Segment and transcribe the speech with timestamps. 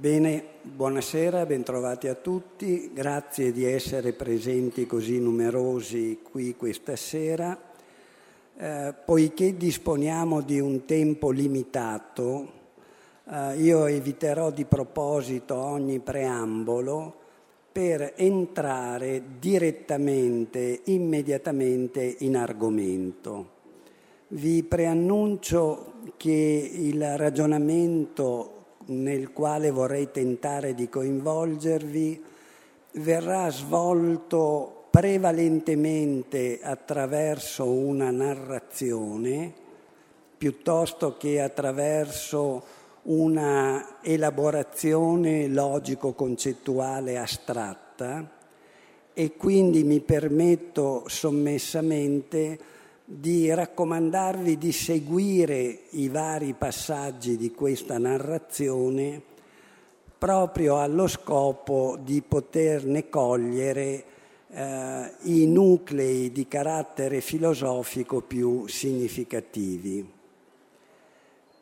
[0.00, 7.54] Bene, buonasera, bentrovati a tutti, grazie di essere presenti così numerosi qui questa sera.
[8.56, 12.52] Eh, poiché disponiamo di un tempo limitato,
[13.30, 17.14] eh, io eviterò di proposito ogni preambolo
[17.70, 23.48] per entrare direttamente, immediatamente in argomento.
[24.28, 28.59] Vi preannuncio che il ragionamento
[28.90, 32.22] nel quale vorrei tentare di coinvolgervi
[32.92, 39.52] verrà svolto prevalentemente attraverso una narrazione
[40.36, 48.38] piuttosto che attraverso una elaborazione logico-concettuale astratta
[49.12, 52.58] e quindi mi permetto sommessamente
[53.12, 59.20] di raccomandarvi di seguire i vari passaggi di questa narrazione
[60.16, 64.04] proprio allo scopo di poterne cogliere
[64.46, 70.08] eh, i nuclei di carattere filosofico più significativi.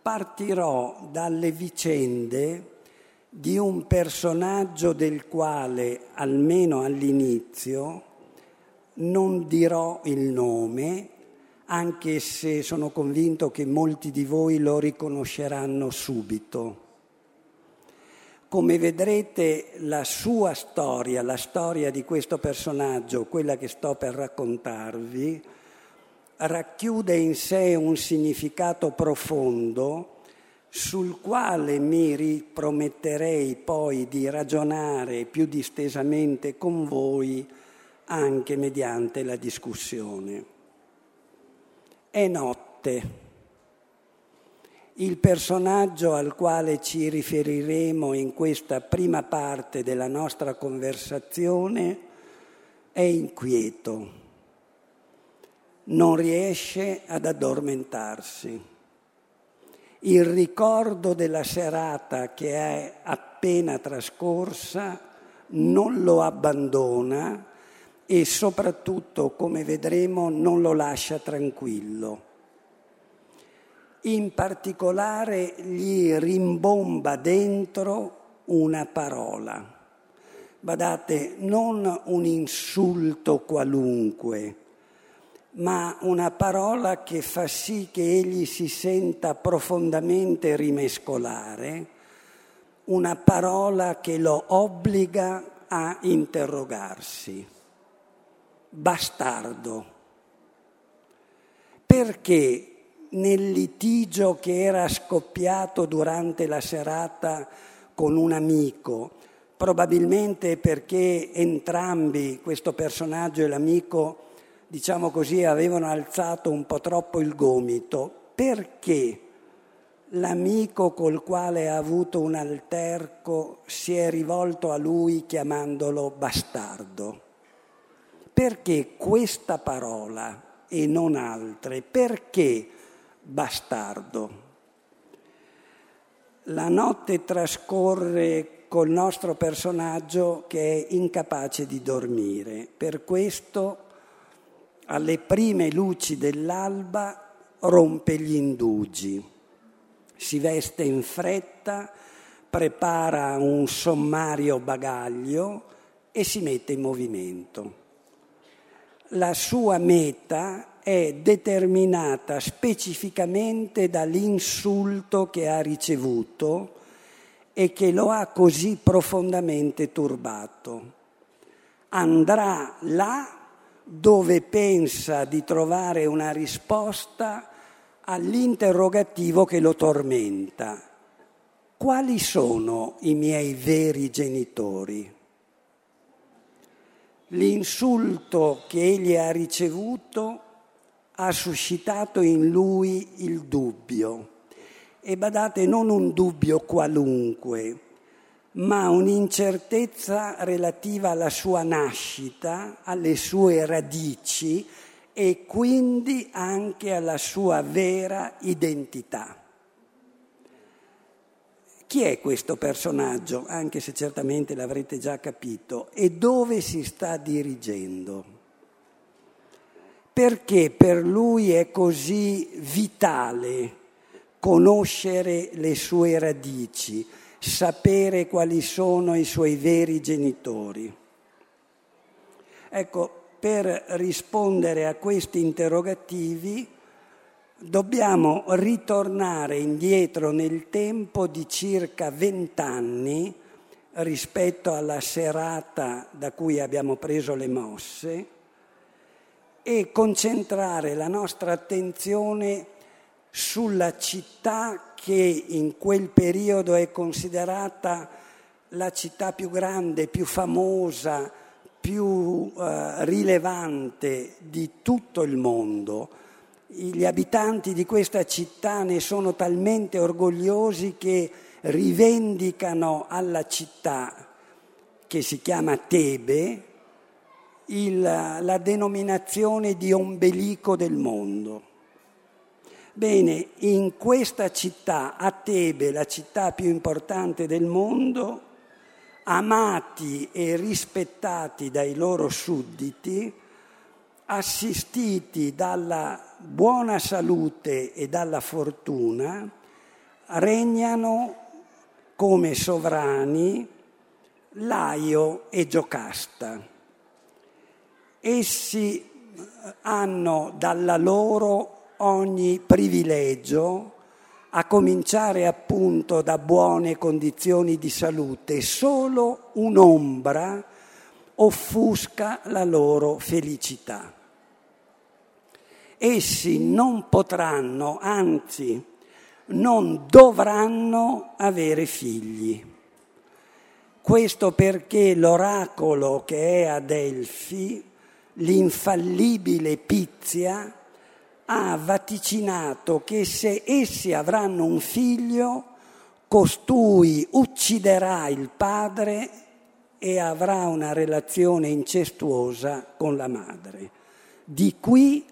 [0.03, 2.77] Partirò dalle vicende
[3.31, 8.03] di un personaggio del quale, almeno all'inizio,
[8.95, 11.17] non dirò il nome,
[11.71, 16.87] anche se sono convinto che molti di voi lo riconosceranno subito.
[18.49, 25.43] Come vedrete la sua storia, la storia di questo personaggio, quella che sto per raccontarvi,
[26.37, 30.21] racchiude in sé un significato profondo
[30.71, 37.47] sul quale mi riprometterei poi di ragionare più distesamente con voi
[38.07, 40.57] anche mediante la discussione
[42.11, 43.27] è notte.
[44.95, 51.99] Il personaggio al quale ci riferiremo in questa prima parte della nostra conversazione
[52.91, 54.11] è inquieto,
[55.85, 58.61] non riesce ad addormentarsi.
[60.01, 65.01] Il ricordo della serata che è appena trascorsa
[65.49, 67.48] non lo abbandona
[68.11, 72.23] e soprattutto, come vedremo, non lo lascia tranquillo.
[74.03, 79.77] In particolare gli rimbomba dentro una parola.
[80.59, 84.57] Badate, non un insulto qualunque,
[85.57, 91.87] ma una parola che fa sì che egli si senta profondamente rimescolare,
[92.85, 97.57] una parola che lo obbliga a interrogarsi
[98.69, 99.97] bastardo.
[101.87, 102.73] Perché
[103.11, 107.49] nel litigio che era scoppiato durante la serata
[107.95, 109.13] con un amico,
[109.57, 114.19] probabilmente perché entrambi, questo personaggio e l'amico,
[114.67, 119.21] diciamo così, avevano alzato un po' troppo il gomito, perché
[120.11, 127.28] l'amico col quale ha avuto un alterco si è rivolto a lui chiamandolo bastardo?
[128.39, 131.83] Perché questa parola e non altre?
[131.83, 132.69] Perché
[133.21, 134.31] bastardo?
[136.45, 142.69] La notte trascorre col nostro personaggio che è incapace di dormire.
[142.77, 143.79] Per questo,
[144.87, 149.21] alle prime luci dell'alba, rompe gli indugi.
[150.15, 151.91] Si veste in fretta,
[152.49, 155.65] prepara un sommario bagaglio
[156.13, 157.78] e si mette in movimento
[159.13, 166.75] la sua meta è determinata specificamente dall'insulto che ha ricevuto
[167.53, 170.93] e che lo ha così profondamente turbato.
[171.91, 173.37] Andrà là
[173.83, 177.49] dove pensa di trovare una risposta
[178.03, 180.83] all'interrogativo che lo tormenta.
[181.77, 185.17] Quali sono i miei veri genitori?
[187.33, 190.41] L'insulto che egli ha ricevuto
[191.13, 194.29] ha suscitato in lui il dubbio.
[195.01, 197.81] E badate, non un dubbio qualunque,
[198.53, 204.67] ma un'incertezza relativa alla sua nascita, alle sue radici
[205.13, 209.37] e quindi anche alla sua vera identità.
[211.89, 218.25] Chi è questo personaggio, anche se certamente l'avrete già capito, e dove si sta dirigendo?
[220.13, 223.75] Perché per lui è così vitale
[224.39, 227.07] conoscere le sue radici,
[227.39, 230.95] sapere quali sono i suoi veri genitori.
[232.69, 236.69] Ecco, per rispondere a questi interrogativi
[237.61, 243.35] dobbiamo ritornare indietro nel tempo di circa vent'anni
[243.95, 248.27] rispetto alla serata da cui abbiamo preso le mosse
[249.63, 252.67] e concentrare la nostra attenzione
[253.31, 258.09] sulla città che in quel periodo è considerata
[258.73, 261.31] la città più grande, più famosa,
[261.81, 266.27] più eh, rilevante di tutto il mondo.
[266.71, 271.31] Gli abitanti di questa città ne sono talmente orgogliosi che
[271.63, 274.29] rivendicano alla città,
[275.07, 276.63] che si chiama Tebe,
[277.69, 281.63] il, la denominazione di ombelico del mondo.
[282.93, 288.43] Bene, in questa città, a Tebe, la città più importante del mondo,
[289.23, 293.33] amati e rispettati dai loro sudditi,
[294.27, 299.49] assistiti dalla buona salute e dalla fortuna,
[300.27, 301.35] regnano
[302.17, 303.67] come sovrani
[304.53, 306.61] Laio e Giocasta.
[308.21, 309.11] Essi
[309.83, 313.93] hanno dalla loro ogni privilegio,
[314.51, 320.65] a cominciare appunto da buone condizioni di salute, solo un'ombra
[321.37, 324.18] offusca la loro felicità.
[325.99, 328.83] Essi non potranno, anzi
[329.47, 332.65] non dovranno avere figli.
[334.01, 337.83] Questo perché l'oracolo che è a Delfi,
[338.35, 340.73] l'infallibile Pizia,
[341.45, 345.65] ha vaticinato che se essi avranno un figlio,
[346.29, 349.31] costui ucciderà il padre
[349.99, 353.91] e avrà una relazione incestuosa con la madre.
[354.45, 355.25] Di qui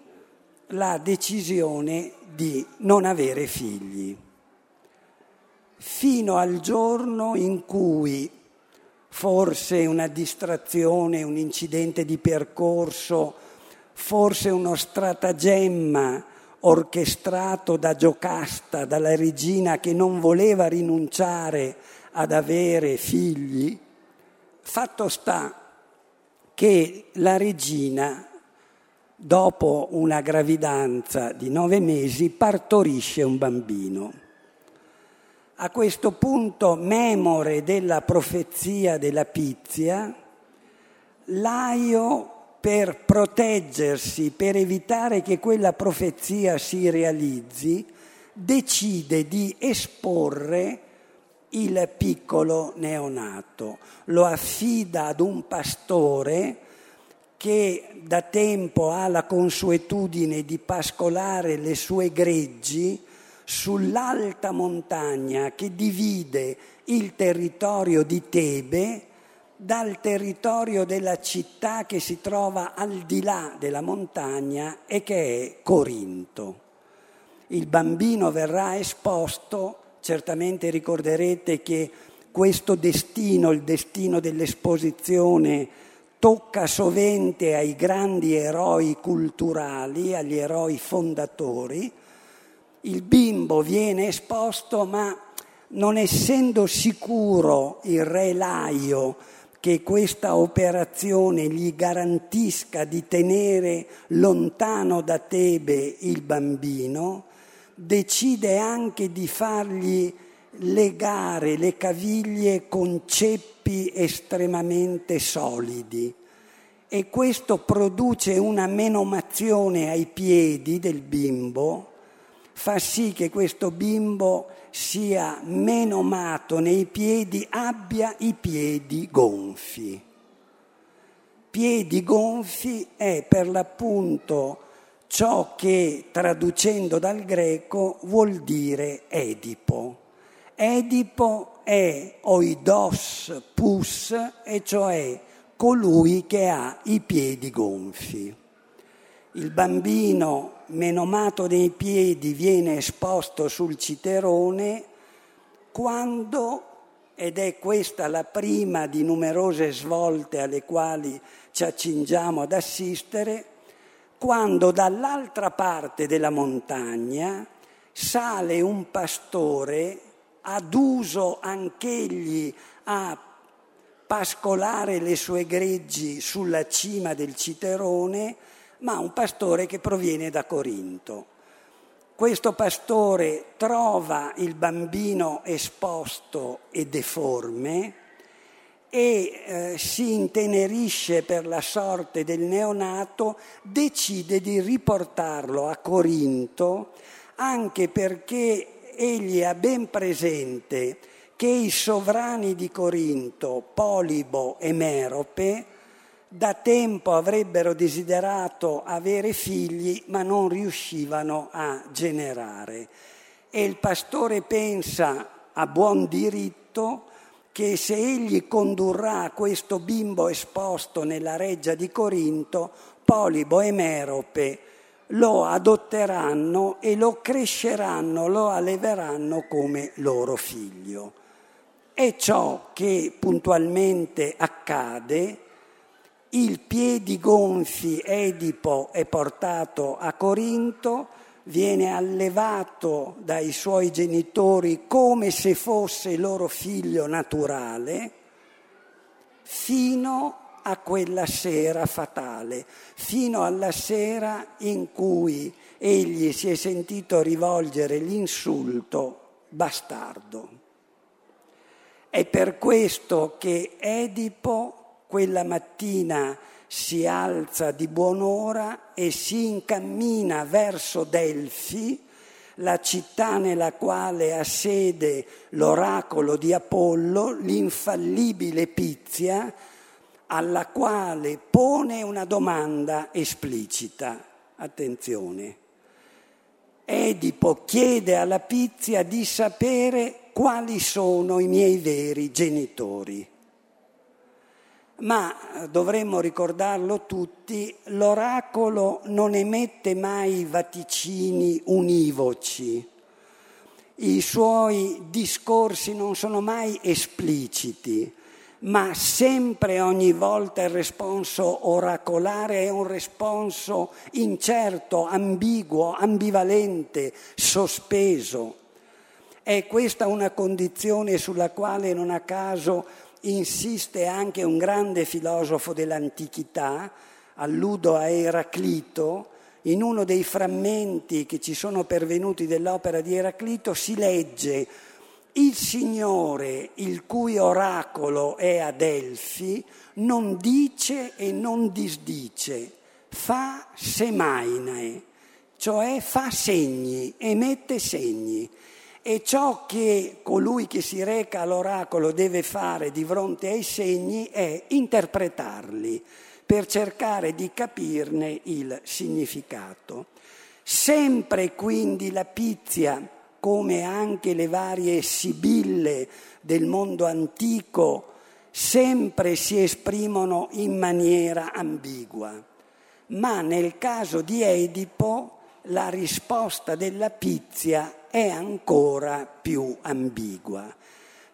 [0.71, 4.15] la decisione di non avere figli.
[5.77, 8.29] Fino al giorno in cui
[9.09, 13.33] forse una distrazione, un incidente di percorso,
[13.93, 16.25] forse uno stratagemma
[16.61, 21.77] orchestrato da Giocasta, dalla regina che non voleva rinunciare
[22.11, 23.77] ad avere figli,
[24.59, 25.67] fatto sta
[26.53, 28.26] che la regina,
[29.19, 34.13] dopo una gravidanza di nove mesi, partorisce un bambino.
[35.55, 40.15] A questo punto, memore della profezia della Pizia,
[41.31, 42.31] Laio
[42.61, 47.85] per proteggersi, per evitare che quella profezia si realizzi,
[48.31, 50.81] decide di esporre
[51.49, 56.59] il piccolo neonato, lo affida ad un pastore
[57.37, 62.99] che da tempo ha la consuetudine di pascolare le sue greggi
[63.43, 69.05] sull'alta montagna che divide il territorio di Tebe
[69.55, 75.63] dal territorio della città che si trova al di là della montagna e che è
[75.63, 76.65] Corinto.
[77.47, 81.89] Il bambino verrà esposto, certamente ricorderete che
[82.31, 85.67] questo destino, il destino dell'esposizione,
[86.19, 91.91] tocca sovente ai grandi eroi culturali, agli eroi fondatori.
[92.81, 95.15] Il bimbo viene esposto, ma
[95.69, 99.17] non essendo sicuro il re Laio
[99.59, 107.25] che questa operazione gli garantisca di tenere lontano da Tebe il bambino,
[107.75, 110.13] decide anche di fargli
[110.51, 116.13] legare le caviglie con ceppi estremamente solidi
[116.89, 121.91] e questo produce una menomazione ai piedi del bimbo,
[122.53, 130.01] fa sì che questo bimbo sia menomato nei piedi, abbia i piedi gonfi.
[131.49, 134.59] Piedi gonfi è per l'appunto
[135.07, 140.05] ciò che traducendo dal greco vuol dire Edipo.
[140.59, 144.11] Edipo è oidos pus,
[144.43, 145.21] e cioè
[145.55, 148.35] colui che ha i piedi gonfi.
[149.33, 154.83] Il bambino menomato nei piedi viene esposto sul citerone
[155.71, 156.63] quando,
[157.13, 161.21] ed è questa la prima di numerose svolte alle quali
[161.51, 163.45] ci accingiamo ad assistere,
[164.17, 167.45] quando dall'altra parte della montagna
[167.91, 170.01] sale un pastore
[170.49, 172.53] aduso anch'egli
[172.85, 173.17] a
[174.07, 178.35] pascolare le sue greggi sulla cima del Citerone,
[178.79, 181.35] ma un pastore che proviene da Corinto.
[182.15, 187.93] Questo pastore trova il bambino esposto e deforme
[188.89, 196.93] e eh, si intenerisce per la sorte del neonato, decide di riportarlo a Corinto
[197.35, 200.97] anche perché egli ha ben presente
[201.35, 205.65] che i sovrani di Corinto, Polibo e Merope,
[206.27, 212.89] da tempo avrebbero desiderato avere figli ma non riuscivano a generare.
[213.49, 217.03] E il pastore pensa a buon diritto
[217.51, 222.71] che se egli condurrà questo bimbo esposto nella reggia di Corinto,
[223.05, 224.59] Polibo e Merope
[225.11, 231.13] lo adotteranno e lo cresceranno, lo alleveranno come loro figlio.
[231.93, 235.39] È ciò che puntualmente accade.
[236.29, 241.07] Il piedi gonfi Edipo è portato a Corinto,
[241.43, 248.11] viene allevato dai suoi genitori come se fosse loro figlio naturale,
[249.43, 257.97] fino a quella sera fatale, fino alla sera in cui egli si è sentito rivolgere
[257.99, 260.49] l'insulto bastardo.
[262.09, 271.05] È per questo che Edipo quella mattina si alza di buon'ora e si incammina verso
[271.05, 272.03] Delfi,
[272.55, 279.53] la città nella quale ha sede l'oracolo di Apollo, l'infallibile Pizia,
[280.27, 284.23] alla quale pone una domanda esplicita.
[284.55, 285.57] Attenzione.
[286.85, 293.27] Edipo chiede alla Pizia di sapere quali sono i miei veri genitori.
[294.99, 295.35] Ma
[295.69, 302.87] dovremmo ricordarlo tutti, l'oracolo non emette mai vaticini univoci,
[303.99, 308.13] i suoi discorsi non sono mai espliciti,
[308.59, 318.55] ma sempre ogni volta il responso oracolare è un responso incerto, ambiguo, ambivalente, sospeso.
[319.43, 322.85] È questa una condizione sulla quale non a caso
[323.21, 326.91] insiste anche un grande filosofo dell'antichità,
[327.35, 329.29] alludo a Eraclito,
[329.63, 334.67] in uno dei frammenti che ci sono pervenuti dell'opera di Eraclito si legge
[335.37, 339.63] il Signore, il cui oracolo è a Delfi,
[339.95, 342.71] non dice e non disdice,
[343.09, 345.03] fa semaine,
[345.57, 348.49] cioè fa segni, emette segni.
[349.01, 354.65] E ciò che colui che si reca all'oracolo deve fare di fronte ai segni è
[354.67, 356.03] interpretarli
[356.45, 360.07] per cercare di capirne il significato.
[360.61, 363.01] Sempre quindi la pizia,
[363.39, 366.07] come anche le varie sibille
[366.41, 368.13] del mondo antico,
[368.51, 372.33] sempre si esprimono in maniera ambigua.
[373.07, 380.73] Ma nel caso di Edipo la risposta della pizia è ancora più ambigua,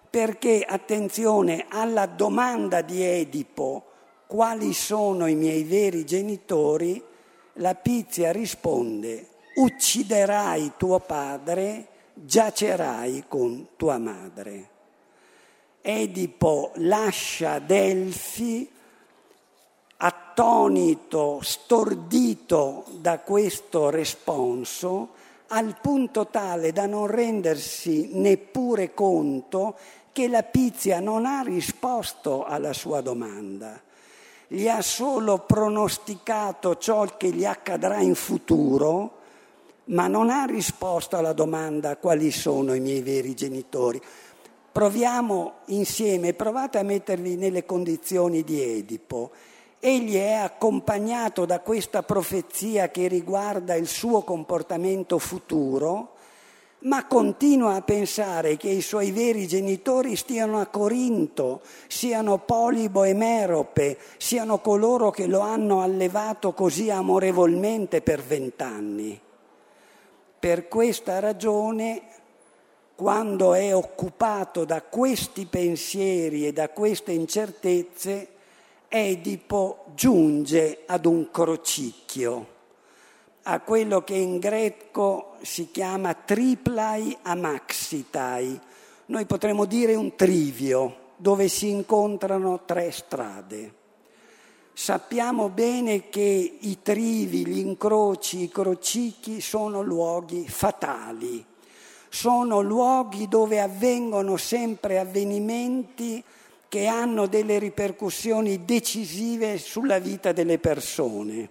[0.09, 3.85] perché attenzione alla domanda di Edipo
[4.27, 7.01] quali sono i miei veri genitori,
[7.57, 14.69] la Pizia risponde ucciderai tuo padre, giacerai con tua madre.
[15.81, 18.69] Edipo lascia Delfi
[19.97, 25.09] attonito, stordito da questo responso,
[25.47, 29.75] al punto tale da non rendersi neppure conto
[30.11, 33.81] che la Pizia non ha risposto alla sua domanda,
[34.47, 39.21] gli ha solo pronosticato ciò che gli accadrà in futuro,
[39.85, 44.01] ma non ha risposto alla domanda quali sono i miei veri genitori.
[44.71, 49.31] Proviamo insieme, provate a mettervi nelle condizioni di Edipo
[49.85, 56.13] Egli è accompagnato da questa profezia che riguarda il suo comportamento futuro,
[56.83, 61.59] ma continua a pensare che i suoi veri genitori stiano a Corinto,
[61.89, 69.19] siano Polibo e Merope, siano coloro che lo hanno allevato così amorevolmente per vent'anni.
[70.43, 72.01] Per questa ragione,
[72.95, 78.27] quando è occupato da questi pensieri e da queste incertezze,
[78.89, 82.47] Edipo giunge ad un crocicchio,
[83.43, 88.59] a quello che in greco si chiama triplai amaxitai,
[89.05, 93.82] noi potremmo dire un trivio dove si incontrano tre strade.
[94.75, 101.45] Sappiamo bene che i trivi, gli incroci, i crocicchi sono luoghi fatali,
[102.09, 106.23] sono luoghi dove avvengono sempre avvenimenti
[106.67, 111.49] che hanno delle ripercussioni decisive sulla vita delle persone.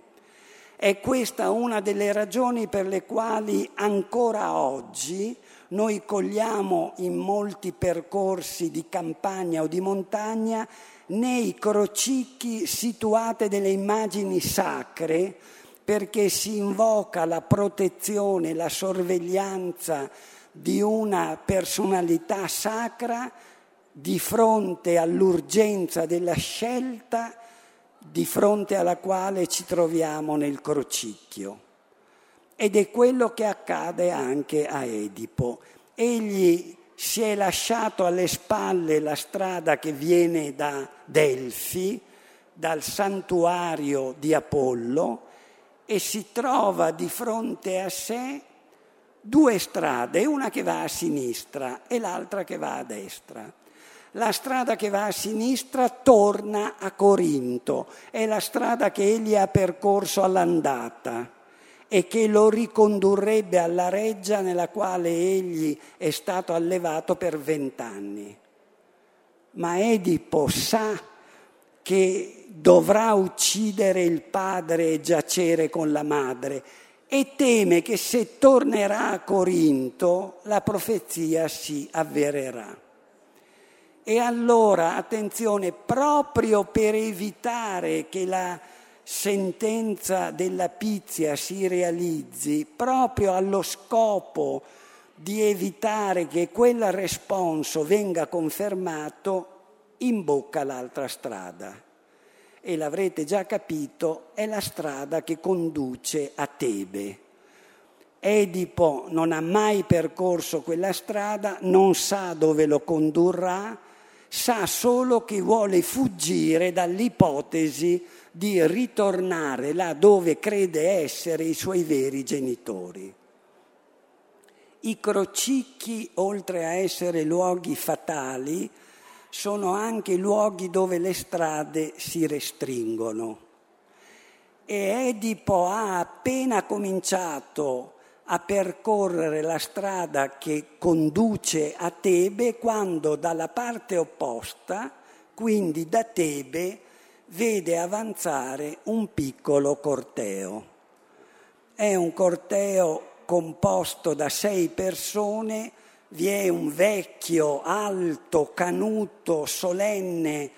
[0.74, 5.36] È questa una delle ragioni per le quali ancora oggi
[5.68, 10.66] noi cogliamo in molti percorsi di campagna o di montagna
[11.12, 15.36] nei crocicchi situate delle immagini sacre
[15.84, 20.10] perché si invoca la protezione, la sorveglianza
[20.50, 23.30] di una personalità sacra
[23.90, 27.34] di fronte all'urgenza della scelta
[27.98, 31.60] di fronte alla quale ci troviamo nel crocicchio.
[32.56, 35.60] Ed è quello che accade anche a Edipo.
[35.94, 42.00] Egli si è lasciato alle spalle la strada che viene da Delfi,
[42.52, 45.22] dal santuario di Apollo,
[45.84, 48.40] e si trova di fronte a sé
[49.20, 53.52] due strade, una che va a sinistra e l'altra che va a destra.
[54.12, 59.48] La strada che va a sinistra torna a Corinto, è la strada che egli ha
[59.48, 61.40] percorso all'andata
[61.94, 68.34] e che lo ricondurrebbe alla reggia nella quale egli è stato allevato per vent'anni.
[69.50, 70.98] Ma Edipo sa
[71.82, 76.64] che dovrà uccidere il padre e giacere con la madre
[77.06, 82.74] e teme che se tornerà a Corinto la profezia si avvererà.
[84.02, 88.58] E allora, attenzione, proprio per evitare che la
[89.02, 94.62] sentenza della pizia si realizzi proprio allo scopo
[95.14, 99.46] di evitare che quel responso venga confermato,
[99.98, 101.80] imbocca l'altra strada.
[102.60, 107.18] E l'avrete già capito, è la strada che conduce a Tebe.
[108.18, 113.76] Edipo non ha mai percorso quella strada, non sa dove lo condurrà,
[114.28, 122.24] sa solo che vuole fuggire dall'ipotesi di ritornare là dove crede essere i suoi veri
[122.24, 123.14] genitori.
[124.80, 128.68] I crocicchi, oltre a essere luoghi fatali,
[129.28, 133.38] sono anche luoghi dove le strade si restringono.
[134.64, 143.48] E Edipo ha appena cominciato a percorrere la strada che conduce a Tebe quando dalla
[143.48, 144.90] parte opposta,
[145.34, 146.80] quindi da Tebe,
[147.34, 150.66] vede avanzare un piccolo corteo.
[151.74, 155.72] È un corteo composto da sei persone,
[156.08, 160.50] vi è un vecchio, alto, canuto, solenne,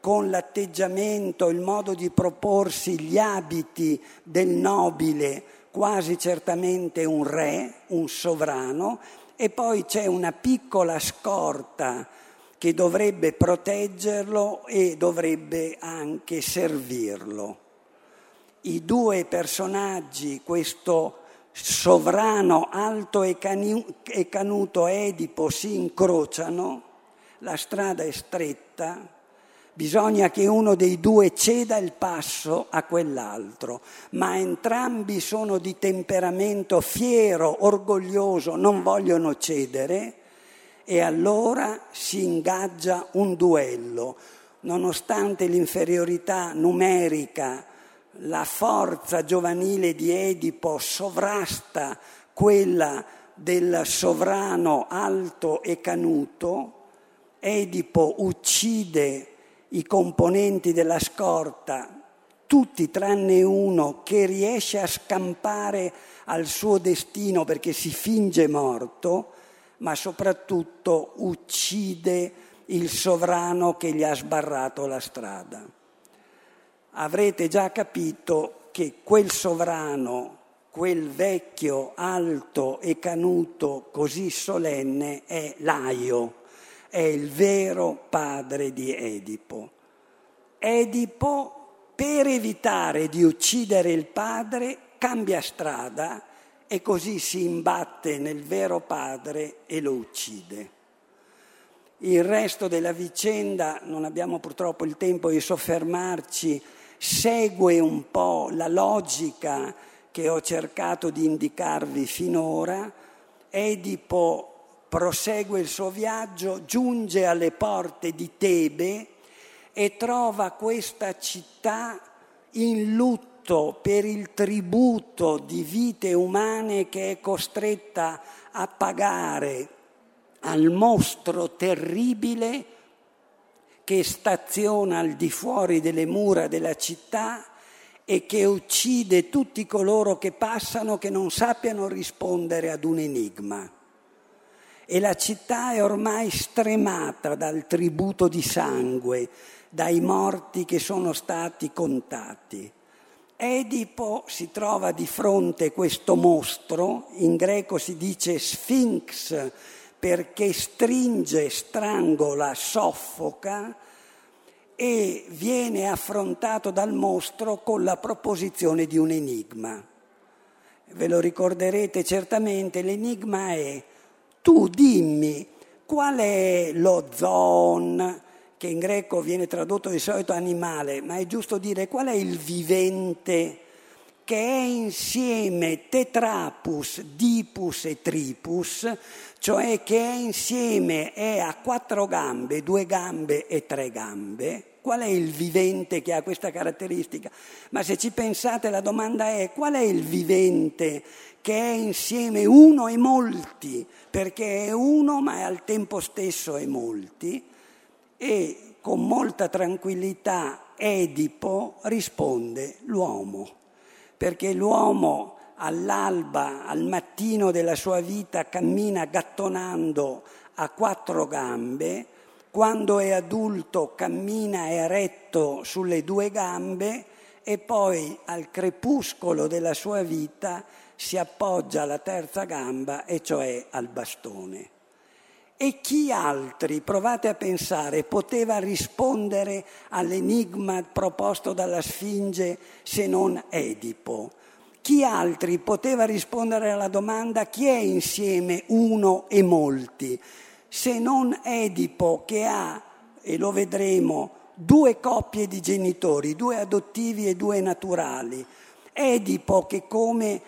[0.00, 8.08] con l'atteggiamento, il modo di proporsi, gli abiti del nobile, quasi certamente un re, un
[8.08, 9.00] sovrano,
[9.36, 12.08] e poi c'è una piccola scorta
[12.62, 17.56] che dovrebbe proteggerlo e dovrebbe anche servirlo.
[18.60, 23.36] I due personaggi, questo sovrano alto e,
[24.28, 26.82] canuto Edipo, si incrociano,
[27.38, 29.08] la strada è stretta,
[29.72, 36.80] bisogna che uno dei due ceda il passo a quell'altro, ma entrambi sono di temperamento
[36.80, 40.18] fiero, orgoglioso, non vogliono cedere
[40.84, 44.16] e allora si ingaggia un duello.
[44.60, 47.64] Nonostante l'inferiorità numerica,
[48.16, 51.98] la forza giovanile di Edipo sovrasta
[52.32, 56.80] quella del sovrano alto e canuto,
[57.40, 59.26] Edipo uccide
[59.70, 62.02] i componenti della scorta,
[62.46, 65.92] tutti tranne uno che riesce a scampare
[66.26, 69.32] al suo destino perché si finge morto,
[69.82, 72.32] ma soprattutto uccide
[72.66, 75.64] il sovrano che gli ha sbarrato la strada.
[76.92, 80.38] Avrete già capito che quel sovrano,
[80.70, 86.34] quel vecchio alto e canuto così solenne è Laio,
[86.88, 89.70] è il vero padre di Edipo.
[90.58, 91.56] Edipo,
[91.96, 96.30] per evitare di uccidere il padre, cambia strada
[96.72, 100.70] e così si imbatte nel vero padre e lo uccide.
[101.98, 106.62] Il resto della vicenda, non abbiamo purtroppo il tempo di soffermarci,
[106.96, 109.74] segue un po' la logica
[110.10, 112.90] che ho cercato di indicarvi finora.
[113.50, 119.08] Edipo prosegue il suo viaggio, giunge alle porte di Tebe
[119.74, 122.00] e trova questa città
[122.52, 123.31] in lutto
[123.82, 129.68] per il tributo di vite umane che è costretta a pagare
[130.40, 132.64] al mostro terribile
[133.84, 137.44] che staziona al di fuori delle mura della città
[138.04, 143.70] e che uccide tutti coloro che passano che non sappiano rispondere ad un enigma.
[144.84, 149.28] E la città è ormai stremata dal tributo di sangue,
[149.68, 152.70] dai morti che sono stati contati.
[153.44, 159.50] Edipo si trova di fronte a questo mostro, in greco si dice Sphinx
[159.98, 163.76] perché stringe, strangola, soffoca
[164.76, 169.84] e viene affrontato dal mostro con la proposizione di un enigma.
[170.92, 173.82] Ve lo ricorderete certamente, l'enigma è
[174.40, 175.48] tu dimmi
[175.84, 178.22] qual è lo zoon,
[178.62, 182.38] che in greco viene tradotto di solito animale, ma è giusto dire qual è il
[182.38, 183.58] vivente
[184.22, 188.88] che è insieme tetrapus, dipus e tripus,
[189.40, 194.76] cioè che è insieme, è a quattro gambe, due gambe e tre gambe.
[194.80, 197.32] Qual è il vivente che ha questa caratteristica?
[197.70, 201.02] Ma se ci pensate la domanda è qual è il vivente
[201.40, 207.50] che è insieme uno e molti, perché è uno ma al tempo stesso è molti?
[208.22, 213.48] E con molta tranquillità Edipo risponde l'uomo,
[214.16, 220.22] perché l'uomo all'alba, al mattino della sua vita, cammina gattonando
[220.54, 222.06] a quattro gambe,
[222.52, 227.04] quando è adulto cammina eretto sulle due gambe
[227.42, 233.88] e poi al crepuscolo della sua vita si appoggia alla terza gamba e cioè al
[233.88, 234.70] bastone.
[235.62, 244.32] E chi altri, provate a pensare, poteva rispondere all'enigma proposto dalla Sfinge se non Edipo?
[244.80, 250.20] Chi altri poteva rispondere alla domanda chi è insieme uno e molti,
[250.66, 252.82] se non Edipo che ha,
[253.20, 258.44] e lo vedremo, due coppie di genitori, due adottivi e due naturali.
[258.92, 260.42] Edipo che come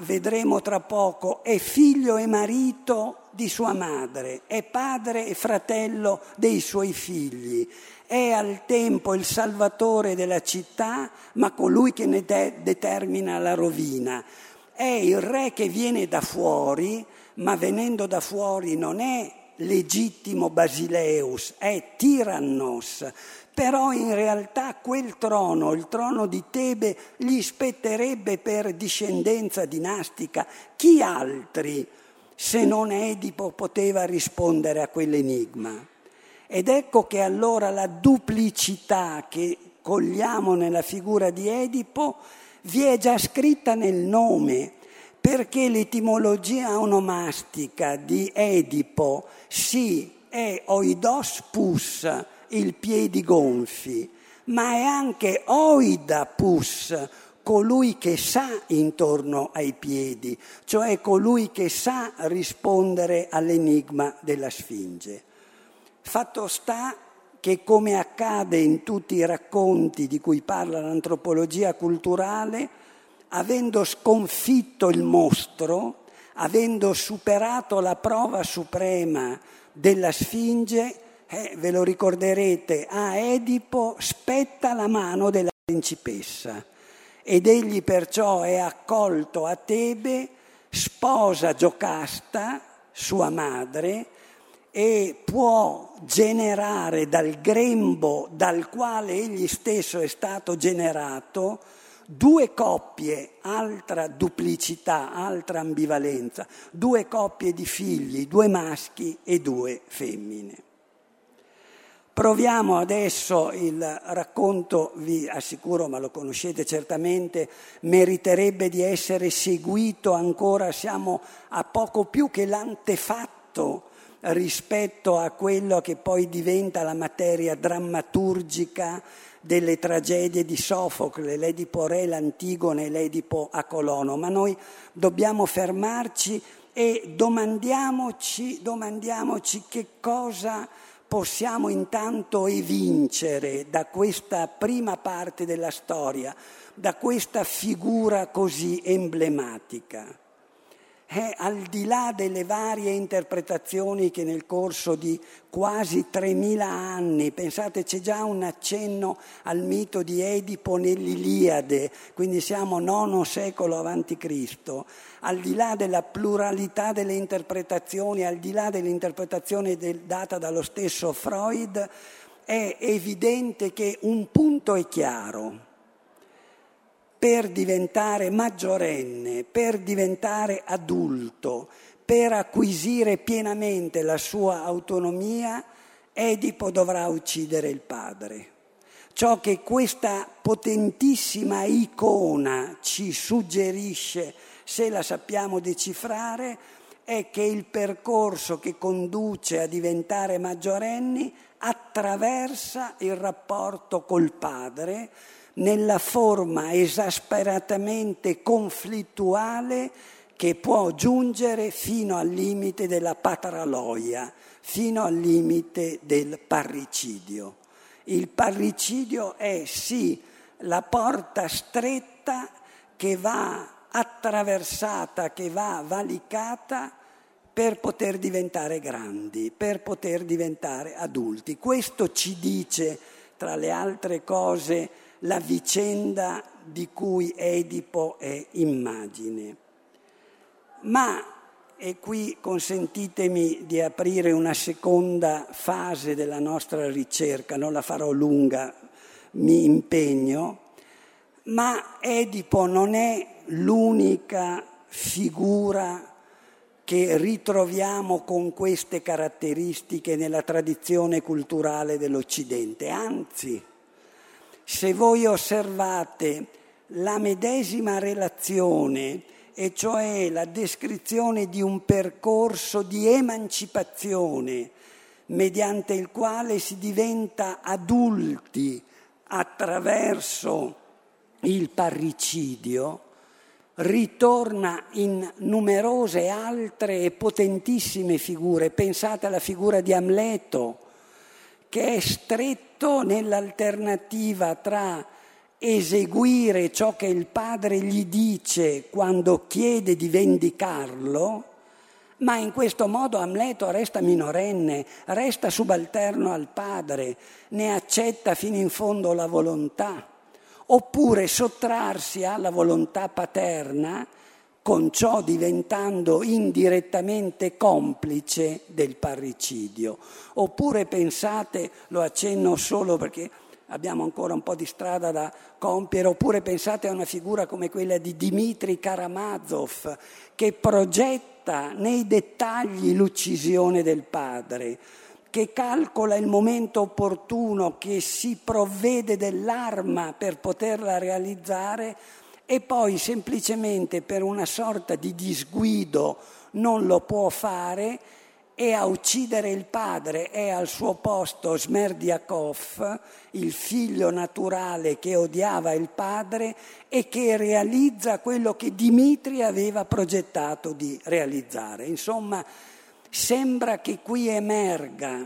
[0.00, 6.60] vedremo tra poco è figlio e marito di sua madre, è padre e fratello dei
[6.60, 7.68] suoi figli,
[8.06, 14.24] è al tempo il salvatore della città, ma colui che ne de- determina la rovina.
[14.72, 17.04] È il re che viene da fuori,
[17.34, 23.06] ma venendo da fuori non è legittimo Basileus, è Tirannos.
[23.60, 30.46] Però in realtà quel trono, il trono di Tebe, gli spetterebbe per discendenza dinastica.
[30.76, 31.86] Chi altri?
[32.34, 35.86] se non Edipo poteva rispondere a quell'enigma.
[36.46, 42.16] Ed ecco che allora la duplicità che cogliamo nella figura di Edipo
[42.62, 44.72] vi è già scritta nel nome,
[45.20, 52.08] perché l'etimologia onomastica di Edipo sì è oidos pus,
[52.50, 54.08] il piedi gonfi,
[54.44, 57.08] ma è anche oida pus,
[57.42, 65.22] colui che sa intorno ai piedi, cioè colui che sa rispondere all'enigma della Sfinge.
[66.02, 66.96] Fatto sta
[67.40, 72.68] che come accade in tutti i racconti di cui parla l'antropologia culturale,
[73.28, 79.38] avendo sconfitto il mostro, avendo superato la prova suprema
[79.72, 86.64] della Sfinge, eh, ve lo ricorderete, a Edipo spetta la mano della principessa
[87.22, 90.28] ed egli perciò è accolto a Tebe,
[90.68, 94.06] sposa Giocasta, sua madre,
[94.72, 101.60] e può generare dal grembo dal quale egli stesso è stato generato
[102.06, 110.69] due coppie, altra duplicità, altra ambivalenza, due coppie di figli, due maschi e due femmine.
[112.20, 117.48] Proviamo adesso il racconto, vi assicuro, ma lo conoscete certamente,
[117.80, 123.84] meriterebbe di essere seguito ancora, siamo a poco più che l'antefatto
[124.20, 129.02] rispetto a quello che poi diventa la materia drammaturgica
[129.40, 134.54] delle tragedie di Sofocle, l'Edipo Re, l'Antigone e l'Edipo a Colono, ma noi
[134.92, 136.42] dobbiamo fermarci
[136.74, 140.68] e domandiamoci, domandiamoci che cosa
[141.10, 146.32] possiamo intanto evincere da questa prima parte della storia,
[146.72, 150.19] da questa figura così emblematica?
[151.12, 155.20] È al di là delle varie interpretazioni che nel corso di
[155.50, 162.78] quasi 3.000 anni, pensate c'è già un accenno al mito di Edipo nell'Iliade, quindi siamo
[162.78, 164.86] nono secolo avanti Cristo,
[165.22, 171.12] al di là della pluralità delle interpretazioni, al di là dell'interpretazione del, data dallo stesso
[171.12, 171.88] Freud,
[172.44, 175.69] è evidente che un punto è chiaro
[177.20, 181.68] per diventare maggiorenne, per diventare adulto,
[182.02, 185.62] per acquisire pienamente la sua autonomia,
[186.14, 188.52] Edipo dovrà uccidere il padre.
[189.12, 194.32] Ciò che questa potentissima icona ci suggerisce,
[194.64, 196.56] se la sappiamo decifrare,
[197.04, 205.10] è che il percorso che conduce a diventare maggiorenni attraversa il rapporto col padre,
[205.54, 209.90] nella forma esasperatamente conflittuale
[210.36, 217.56] che può giungere fino al limite della patraloia, fino al limite del parricidio.
[218.04, 220.20] Il parricidio è sì
[220.64, 222.48] la porta stretta
[222.96, 226.92] che va attraversata, che va valicata
[227.52, 231.58] per poter diventare grandi, per poter diventare adulti.
[231.58, 232.98] Questo ci dice,
[233.36, 234.88] tra le altre cose,
[235.20, 239.56] la vicenda di cui Edipo è immagine.
[240.82, 241.22] Ma,
[241.76, 248.74] e qui consentitemi di aprire una seconda fase della nostra ricerca, non la farò lunga,
[249.32, 250.58] mi impegno,
[251.44, 256.06] ma Edipo non è l'unica figura
[256.84, 263.62] che ritroviamo con queste caratteristiche nella tradizione culturale dell'Occidente, anzi
[264.72, 266.46] se voi osservate
[266.92, 269.20] la medesima relazione,
[269.52, 274.70] e cioè la descrizione di un percorso di emancipazione
[275.26, 278.80] mediante il quale si diventa adulti
[279.24, 280.76] attraverso
[281.40, 283.00] il parricidio,
[283.74, 288.70] ritorna in numerose altre e potentissime figure.
[288.70, 290.78] Pensate alla figura di Amleto,
[291.68, 292.00] che è
[292.80, 295.04] stretto nell'alternativa tra
[295.58, 301.44] eseguire ciò che il padre gli dice quando chiede di vendicarlo,
[302.18, 307.16] ma in questo modo Amleto resta minorenne, resta subalterno al padre,
[307.48, 310.06] ne accetta fino in fondo la volontà,
[310.66, 314.06] oppure sottrarsi alla volontà paterna
[314.70, 319.98] con ciò diventando indirettamente complice del parricidio.
[320.34, 323.28] Oppure pensate, lo accenno solo perché
[323.66, 327.98] abbiamo ancora un po' di strada da compiere, oppure pensate a una figura come quella
[327.98, 329.98] di Dmitri Karamazov
[330.36, 334.78] che progetta nei dettagli l'uccisione del padre,
[335.30, 341.96] che calcola il momento opportuno, che si provvede dell'arma per poterla realizzare
[342.52, 346.18] e poi semplicemente per una sorta di disguido
[346.52, 348.00] non lo può fare
[348.56, 355.74] e a uccidere il padre è al suo posto Smerdiakov, il figlio naturale che odiava
[355.74, 356.56] il padre
[356.88, 361.86] e che realizza quello che Dimitri aveva progettato di realizzare.
[361.86, 362.44] Insomma,
[363.08, 365.24] sembra che qui emerga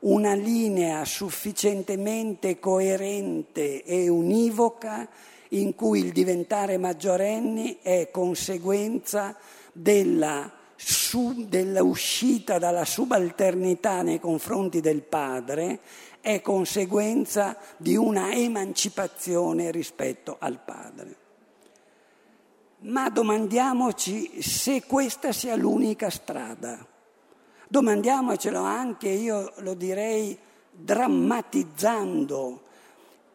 [0.00, 5.06] una linea sufficientemente coerente e univoca
[5.52, 9.36] in cui il diventare maggiorenni è conseguenza
[9.72, 15.80] della, su, dell'uscita dalla subalternità nei confronti del padre,
[16.20, 21.16] è conseguenza di una emancipazione rispetto al padre.
[22.80, 26.84] Ma domandiamoci se questa sia l'unica strada.
[27.68, 30.36] Domandiamocelo anche, io lo direi,
[30.70, 32.62] drammatizzando,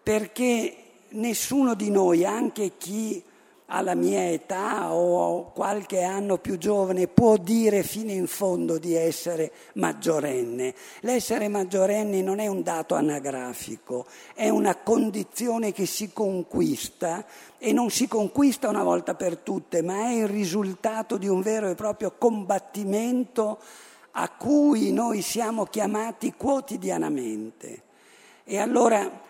[0.04, 3.24] perché nessuno di noi, anche chi
[3.70, 8.96] ha la mia età o qualche anno più giovane, può dire fino in fondo di
[8.96, 10.74] essere maggiorenne.
[11.02, 17.26] L'essere maggiorenni non è un dato anagrafico, è una condizione che si conquista
[17.58, 21.70] e non si conquista una volta per tutte, ma è il risultato di un vero
[21.70, 23.60] e proprio combattimento
[24.12, 27.82] a cui noi siamo chiamati quotidianamente.
[28.46, 29.26] E allora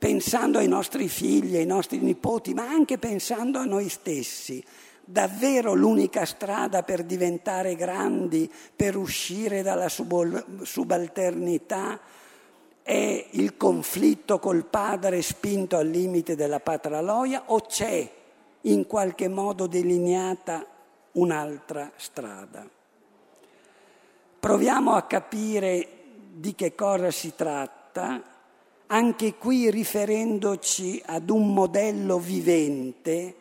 [0.00, 4.64] pensando ai nostri figli, ai nostri nipoti, ma anche pensando a noi stessi.
[5.04, 12.00] Davvero l'unica strada per diventare grandi, per uscire dalla subalternità,
[12.82, 18.10] è il conflitto col padre spinto al limite della patraloia o c'è
[18.62, 20.64] in qualche modo delineata
[21.12, 22.66] un'altra strada.
[24.40, 25.88] Proviamo a capire
[26.32, 28.22] di che cosa si tratta,
[28.92, 33.34] anche qui riferendoci ad un modello vivente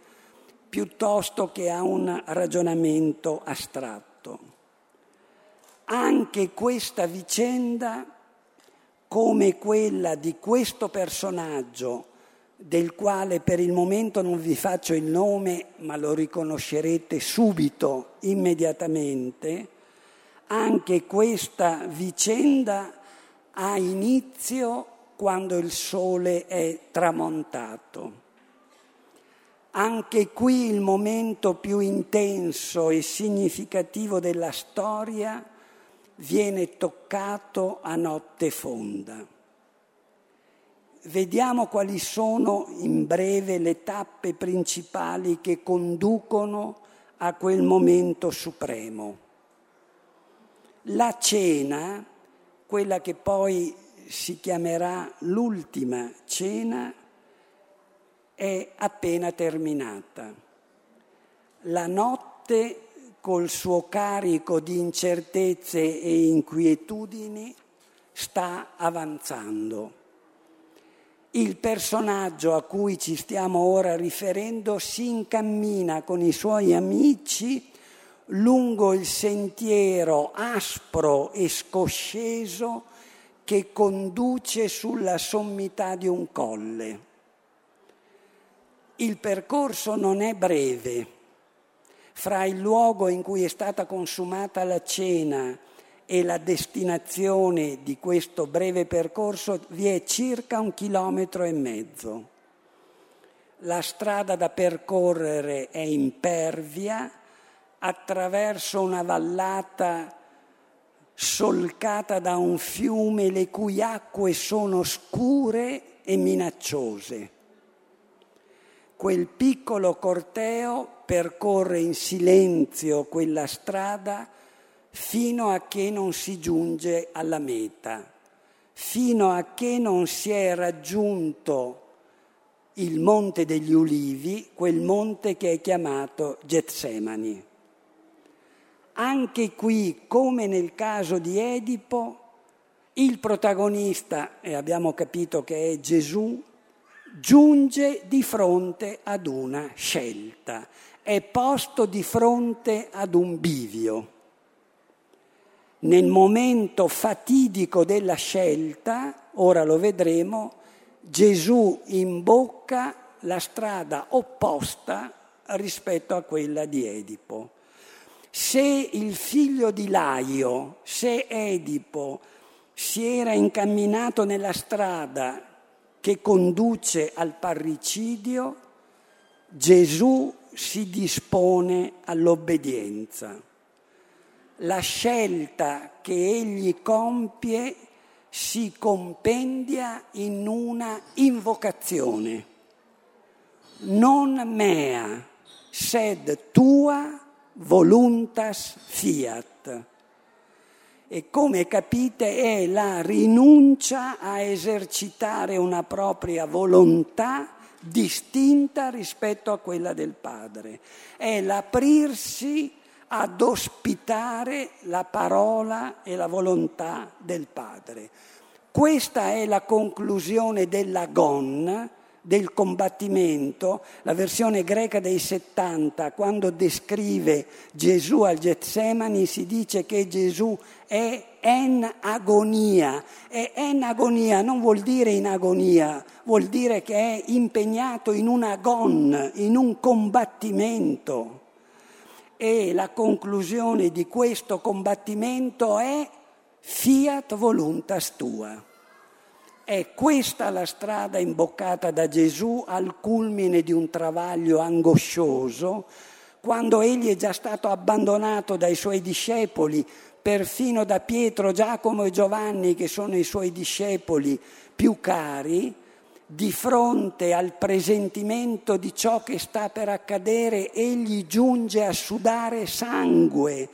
[0.70, 4.40] piuttosto che a un ragionamento astratto.
[5.86, 8.06] Anche questa vicenda,
[9.08, 12.06] come quella di questo personaggio,
[12.56, 19.68] del quale per il momento non vi faccio il nome, ma lo riconoscerete subito, immediatamente,
[20.46, 22.94] anche questa vicenda
[23.52, 28.14] ha inizio quando il sole è tramontato.
[29.72, 35.46] Anche qui il momento più intenso e significativo della storia
[36.16, 39.28] viene toccato a notte fonda.
[41.02, 46.78] Vediamo quali sono in breve le tappe principali che conducono
[47.18, 49.18] a quel momento supremo.
[50.84, 52.06] La cena,
[52.66, 56.92] quella che poi si chiamerà l'ultima cena,
[58.34, 60.34] è appena terminata.
[61.64, 62.88] La notte
[63.22, 67.54] col suo carico di incertezze e inquietudini
[68.12, 69.94] sta avanzando.
[71.32, 77.70] Il personaggio a cui ci stiamo ora riferendo si incammina con i suoi amici
[78.32, 82.89] lungo il sentiero aspro e scosceso
[83.50, 87.00] che conduce sulla sommità di un colle.
[88.98, 91.08] Il percorso non è breve.
[92.14, 95.58] Fra il luogo in cui è stata consumata la cena
[96.06, 102.30] e la destinazione di questo breve percorso vi è circa un chilometro e mezzo.
[103.62, 107.12] La strada da percorrere è impervia
[107.80, 110.19] attraverso una vallata
[111.22, 117.30] solcata da un fiume le cui acque sono scure e minacciose.
[118.96, 124.30] Quel piccolo corteo percorre in silenzio quella strada
[124.92, 128.10] fino a che non si giunge alla meta,
[128.72, 131.82] fino a che non si è raggiunto
[132.76, 137.48] il monte degli ulivi, quel monte che è chiamato Getsemani.
[139.02, 142.18] Anche qui, come nel caso di Edipo,
[142.94, 146.42] il protagonista, e abbiamo capito che è Gesù,
[147.20, 150.68] giunge di fronte ad una scelta,
[151.02, 154.18] è posto di fronte ad un bivio
[155.80, 160.54] nel momento fatidico della scelta, ora lo vedremo,
[161.00, 165.14] Gesù imbocca la strada opposta
[165.46, 167.52] rispetto a quella di Edipo.
[168.42, 172.22] Se il figlio di Laio, se Edipo
[172.74, 175.44] si era incamminato nella strada
[176.00, 178.56] che conduce al parricidio,
[179.50, 183.38] Gesù si dispone all'obbedienza
[184.60, 187.76] la scelta che egli compie
[188.30, 192.46] si compendia in una invocazione.
[193.80, 195.28] Non mea,
[195.70, 197.19] sed tua
[197.62, 199.84] voluntas fiat.
[201.08, 209.94] E come capite è la rinuncia a esercitare una propria volontà distinta rispetto a quella
[209.94, 210.80] del Padre.
[211.18, 212.72] È l'aprirsi
[213.08, 218.10] ad ospitare la parola e la volontà del Padre.
[218.72, 221.90] Questa è la conclusione dell'agon,
[222.22, 230.08] del combattimento, la versione greca dei 70, quando descrive Gesù al Getsemani, si dice che
[230.08, 233.04] Gesù è en agonia.
[233.30, 238.44] E en agonia non vuol dire in agonia, vuol dire che è impegnato in un
[238.44, 241.38] agon, in un combattimento.
[242.38, 246.10] E la conclusione di questo combattimento è
[246.60, 248.69] fiat voluntas tua.
[249.70, 255.86] È questa la strada imboccata da Gesù al culmine di un travaglio angoscioso,
[256.40, 259.86] quando egli è già stato abbandonato dai suoi discepoli,
[260.20, 264.40] perfino da Pietro, Giacomo e Giovanni, che sono i suoi discepoli
[264.76, 265.72] più cari,
[266.26, 273.70] di fronte al presentimento di ciò che sta per accadere, egli giunge a sudare sangue,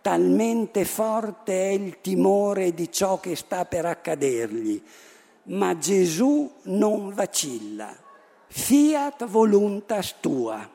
[0.00, 4.82] talmente forte è il timore di ciò che sta per accadergli.
[5.44, 7.94] Ma Gesù non vacilla.
[8.46, 10.70] Fiat voluntas tua.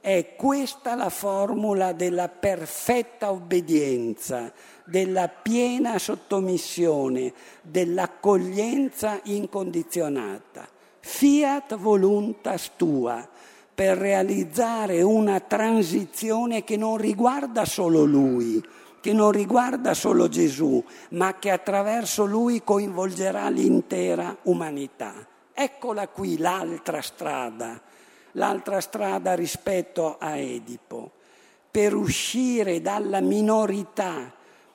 [0.00, 4.52] È questa la formula della perfetta obbedienza,
[4.84, 10.66] della piena sottomissione, dell'accoglienza incondizionata.
[11.00, 13.28] Fiat voluntas tua,
[13.74, 18.64] per realizzare una transizione che non riguarda solo lui,
[19.08, 25.26] che non riguarda solo Gesù, ma che attraverso lui coinvolgerà l'intera umanità.
[25.54, 27.80] Eccola qui l'altra strada,
[28.32, 31.12] l'altra strada rispetto a Edipo,
[31.70, 34.30] per uscire dalla minorità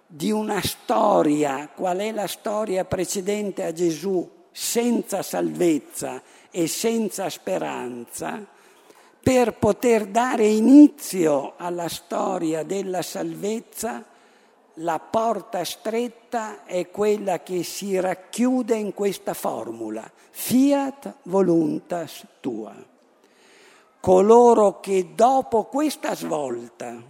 [0.08, 8.44] di una storia, qual è la storia precedente a Gesù, senza salvezza e senza speranza,
[9.22, 14.06] per poter dare inizio alla storia della salvezza,
[14.78, 22.74] la porta stretta è quella che si racchiude in questa formula, fiat voluntas tua.
[24.00, 27.02] Coloro che dopo questa svolta,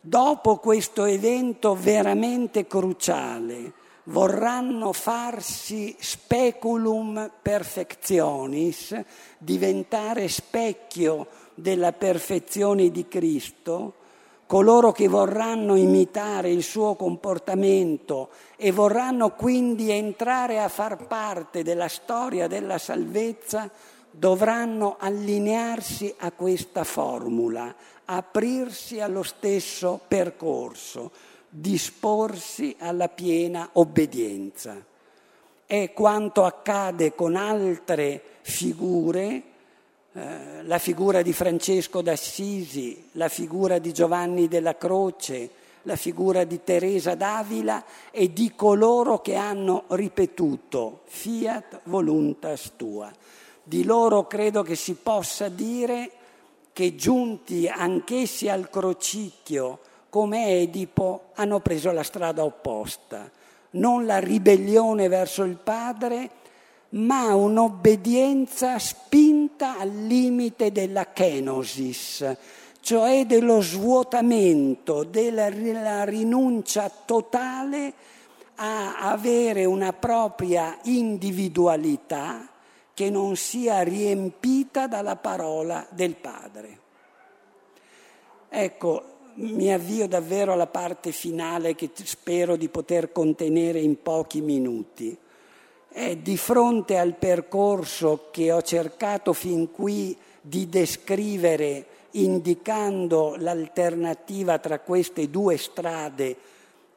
[0.00, 3.72] dopo questo evento veramente cruciale,
[4.04, 8.98] vorranno farsi speculum perfectionis,
[9.38, 13.94] diventare specchio della perfezione di Cristo,
[14.50, 21.86] coloro che vorranno imitare il suo comportamento e vorranno quindi entrare a far parte della
[21.86, 23.70] storia della salvezza,
[24.10, 27.72] dovranno allinearsi a questa formula,
[28.06, 31.12] aprirsi allo stesso percorso,
[31.48, 34.84] disporsi alla piena obbedienza.
[35.64, 39.42] È quanto accade con altre figure,
[40.12, 45.50] eh, la figura di Francesco d'Assisi, la figura di Giovanni della Croce,
[45.82, 53.10] la figura di Teresa d'Avila e di coloro che hanno ripetuto fiat voluntas tua.
[53.62, 56.10] Di loro credo che si possa dire
[56.72, 63.30] che giunti anch'essi al crocicchio come Edipo hanno preso la strada opposta,
[63.72, 66.30] non la ribellione verso il padre,
[66.90, 72.36] ma un'obbedienza spinta al limite della kenosis,
[72.80, 77.92] cioè dello svuotamento, della rinuncia totale
[78.56, 82.48] a avere una propria individualità
[82.92, 86.78] che non sia riempita dalla parola del Padre.
[88.48, 95.16] Ecco, mi avvio davvero alla parte finale che spero di poter contenere in pochi minuti.
[95.92, 104.78] È di fronte al percorso che ho cercato fin qui di descrivere indicando l'alternativa tra
[104.78, 106.36] queste due strade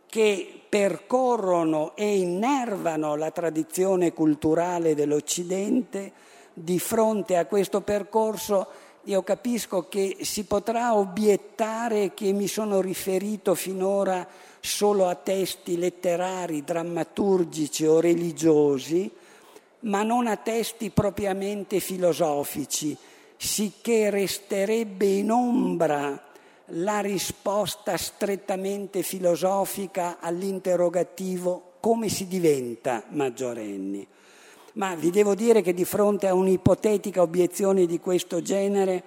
[0.05, 6.11] che percorrono e innervano la tradizione culturale dell'Occidente,
[6.53, 8.67] di fronte a questo percorso
[9.05, 14.25] io capisco che si potrà obiettare che mi sono riferito finora
[14.65, 19.11] solo a testi letterari, drammaturgici o religiosi,
[19.81, 22.95] ma non a testi propriamente filosofici,
[23.35, 26.17] sicché resterebbe in ombra
[26.67, 34.07] la risposta strettamente filosofica all'interrogativo come si diventa maggiorenni.
[34.75, 39.03] Ma vi devo dire che di fronte a un'ipotetica obiezione di questo genere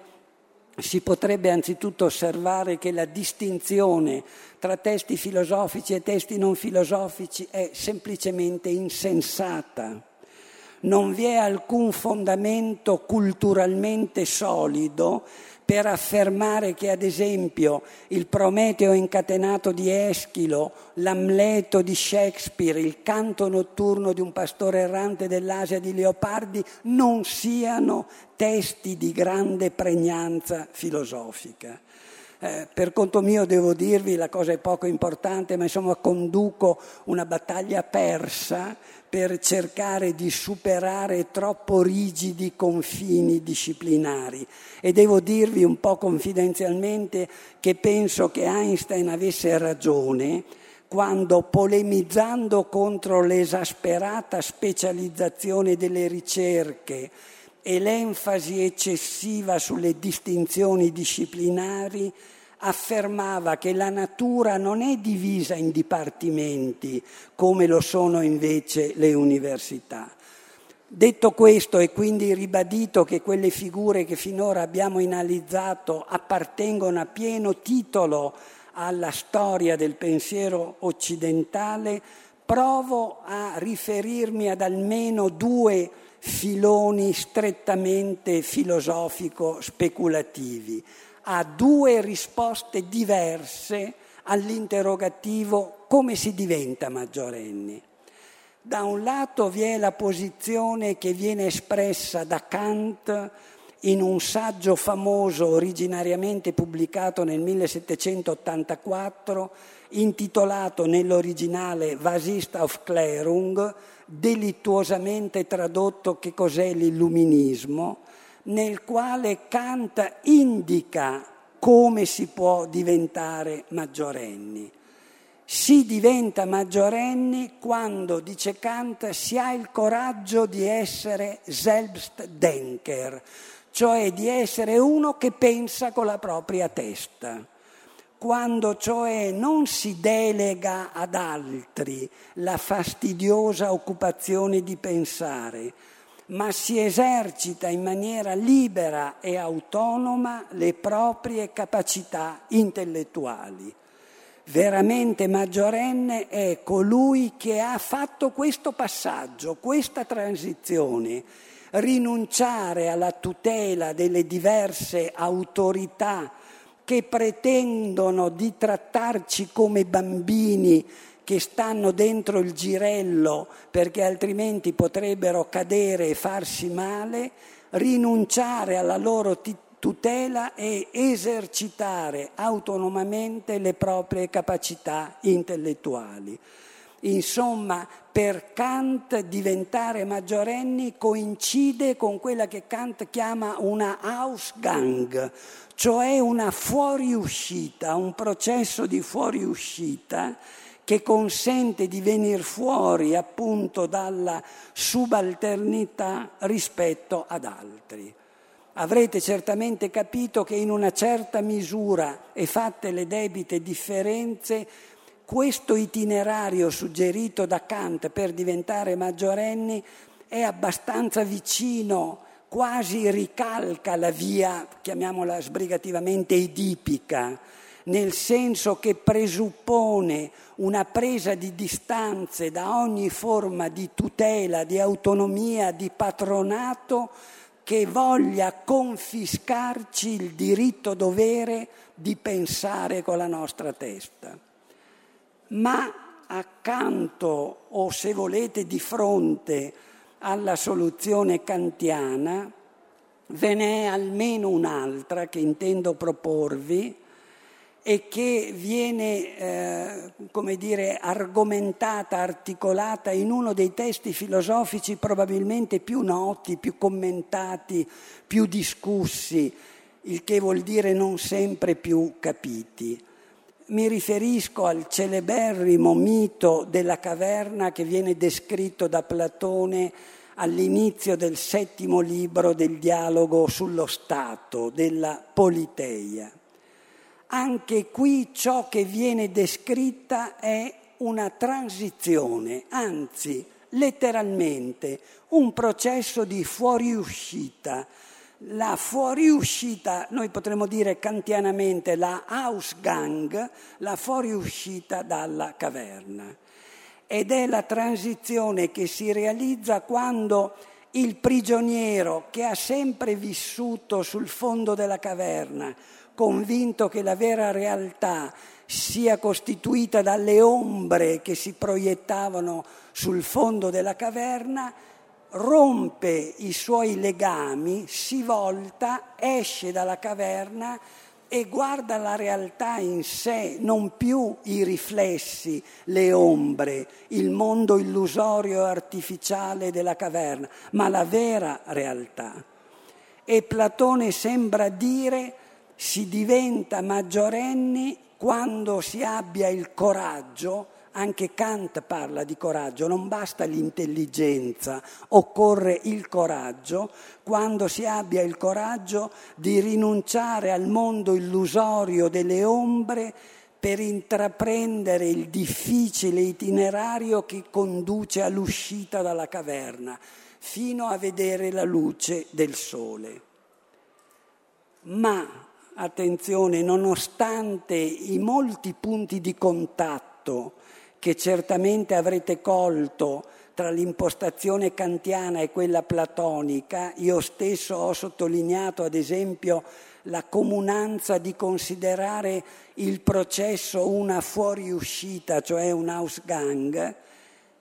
[0.79, 4.23] si potrebbe anzitutto osservare che la distinzione
[4.59, 9.99] tra testi filosofici e testi non filosofici è semplicemente insensata.
[10.79, 15.25] Non vi è alcun fondamento culturalmente solido
[15.67, 23.49] per affermare che ad esempio il Prometeo incatenato di Eschilo, l'Amleto di Shakespeare, il canto
[23.49, 28.07] notturno di un pastore errante dell'Asia di Leopardi non siano
[28.37, 31.77] testi di grande pregnanza filosofica.
[32.39, 37.25] Eh, per conto mio devo dirvi, la cosa è poco importante, ma insomma conduco una
[37.25, 38.77] battaglia persa
[39.09, 44.45] per cercare di superare troppo rigidi confini disciplinari.
[44.81, 47.27] E devo dirvi un po' confidenzialmente
[47.59, 50.43] che penso che Einstein avesse ragione
[50.87, 57.09] quando polemizzando contro l'esasperata specializzazione delle ricerche
[57.67, 62.09] e l'enfasi eccessiva sulle distinzioni disciplinari,
[62.59, 67.03] affermava che la natura non è divisa in dipartimenti
[67.35, 70.09] come lo sono invece le università.
[70.87, 77.59] Detto questo e quindi ribadito che quelle figure che finora abbiamo analizzato appartengono a pieno
[77.59, 78.33] titolo
[78.75, 82.01] alla storia del pensiero occidentale,
[82.45, 85.91] provo a riferirmi ad almeno due
[86.27, 90.83] filoni strettamente filosofico-speculativi.
[91.29, 97.79] ha due risposte diverse all'interrogativo come si diventa maggiorenni.
[98.61, 103.31] Da un lato vi è la posizione che viene espressa da Kant
[103.81, 109.51] in un saggio famoso originariamente pubblicato nel 1784
[109.89, 113.73] intitolato nell'originale Vasist auf Klärung,
[114.07, 117.99] delittuosamente tradotto che cos'è l'illuminismo,
[118.43, 121.23] nel quale Kant indica
[121.59, 124.71] come si può diventare maggiorenni.
[125.43, 133.21] Si diventa maggiorenni quando, dice Kant, si ha il coraggio di essere Selbstdenker,
[133.71, 137.45] cioè di essere uno che pensa con la propria testa
[138.17, 145.73] quando cioè non si delega ad altri la fastidiosa occupazione di pensare,
[146.27, 153.73] ma si esercita in maniera libera e autonoma le proprie capacità intellettuali.
[154.45, 161.23] Veramente maggiorenne è colui che ha fatto questo passaggio, questa transizione,
[161.71, 166.31] rinunciare alla tutela delle diverse autorità
[166.87, 170.85] che pretendono di trattarci come bambini
[171.25, 177.31] che stanno dentro il girello perché altrimenti potrebbero cadere e farsi male,
[177.71, 179.41] rinunciare alla loro
[179.79, 186.39] tutela e esercitare autonomamente le proprie capacità intellettuali.
[187.01, 195.31] Insomma, per Kant diventare maggiorenni coincide con quella che Kant chiama una Ausgang,
[195.75, 200.35] cioè una fuoriuscita, un processo di fuoriuscita
[200.83, 204.41] che consente di venire fuori appunto dalla
[204.71, 208.11] subalternità rispetto ad altri.
[208.79, 214.67] Avrete certamente capito che in una certa misura e fatte le debite differenze,
[215.27, 219.83] questo itinerario suggerito da Kant per diventare maggiorenni
[220.25, 227.37] è abbastanza vicino quasi ricalca la via, chiamiamola sbrigativamente edipica,
[227.83, 235.71] nel senso che presuppone una presa di distanze da ogni forma di tutela, di autonomia,
[235.71, 237.09] di patronato
[237.65, 244.46] che voglia confiscarci il diritto dovere di pensare con la nostra testa.
[245.49, 245.93] Ma
[246.27, 249.73] accanto o se volete di fronte
[250.19, 252.51] alla soluzione kantiana,
[253.27, 256.95] ve n'è almeno un'altra che intendo proporvi
[257.89, 266.01] e che viene, eh, come dire, argomentata, articolata in uno dei testi filosofici probabilmente più
[266.01, 267.89] noti, più commentati,
[268.27, 269.53] più discussi,
[270.01, 273.01] il che vuol dire non sempre più capiti.
[273.69, 279.91] Mi riferisco al celeberrimo mito della caverna che viene descritto da Platone
[280.35, 286.31] all'inizio del settimo libro del dialogo sullo Stato, della Politeia.
[287.27, 297.85] Anche qui ciò che viene descritta è una transizione, anzi letteralmente un processo di fuoriuscita
[298.41, 306.35] la fuoriuscita, noi potremmo dire kantianamente la Ausgang, la fuoriuscita dalla caverna.
[307.07, 310.55] Ed è la transizione che si realizza quando
[310.91, 315.73] il prigioniero che ha sempre vissuto sul fondo della caverna,
[316.13, 318.33] convinto che la vera realtà
[318.65, 324.73] sia costituita dalle ombre che si proiettavano sul fondo della caverna,
[325.31, 330.79] rompe i suoi legami, si volta, esce dalla caverna
[331.29, 338.65] e guarda la realtà in sé, non più i riflessi, le ombre, il mondo illusorio
[338.65, 342.43] e artificiale della caverna, ma la vera realtà.
[343.25, 345.33] E Platone sembra dire
[345.75, 353.45] si diventa maggiorenni quando si abbia il coraggio anche Kant parla di coraggio, non basta
[353.45, 356.89] l'intelligenza, occorre il coraggio,
[357.21, 363.13] quando si abbia il coraggio di rinunciare al mondo illusorio delle ombre
[363.59, 369.99] per intraprendere il difficile itinerario che conduce all'uscita dalla caverna,
[370.39, 373.21] fino a vedere la luce del sole.
[374.83, 375.27] Ma,
[375.75, 380.65] attenzione, nonostante i molti punti di contatto
[380.99, 383.23] che certamente avrete colto
[383.53, 386.93] tra l'impostazione kantiana e quella platonica.
[386.97, 389.63] Io stesso ho sottolineato, ad esempio,
[390.03, 392.43] la comunanza di considerare
[392.75, 396.95] il processo una fuoriuscita, cioè un Ausgang,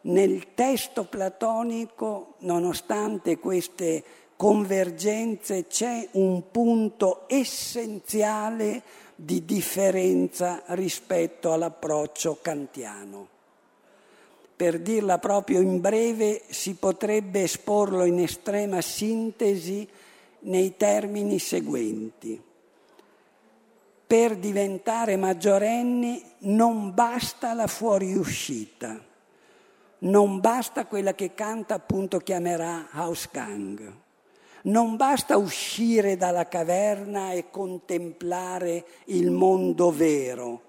[0.03, 4.05] nel testo platonico, nonostante queste
[4.37, 8.83] convergenze, c'è un punto essenziale
[9.17, 13.29] di differenza rispetto all'approccio kantiano.
[14.55, 19.89] Per dirla proprio in breve, si potrebbe esporlo in estrema sintesi
[20.41, 22.41] nei termini seguenti.
[24.07, 29.03] Per diventare maggiorenni non basta la fuoriuscita,
[29.99, 33.93] non basta quella che canta appunto chiamerà Hausgang,
[34.67, 40.63] non basta uscire dalla caverna e contemplare il mondo vero,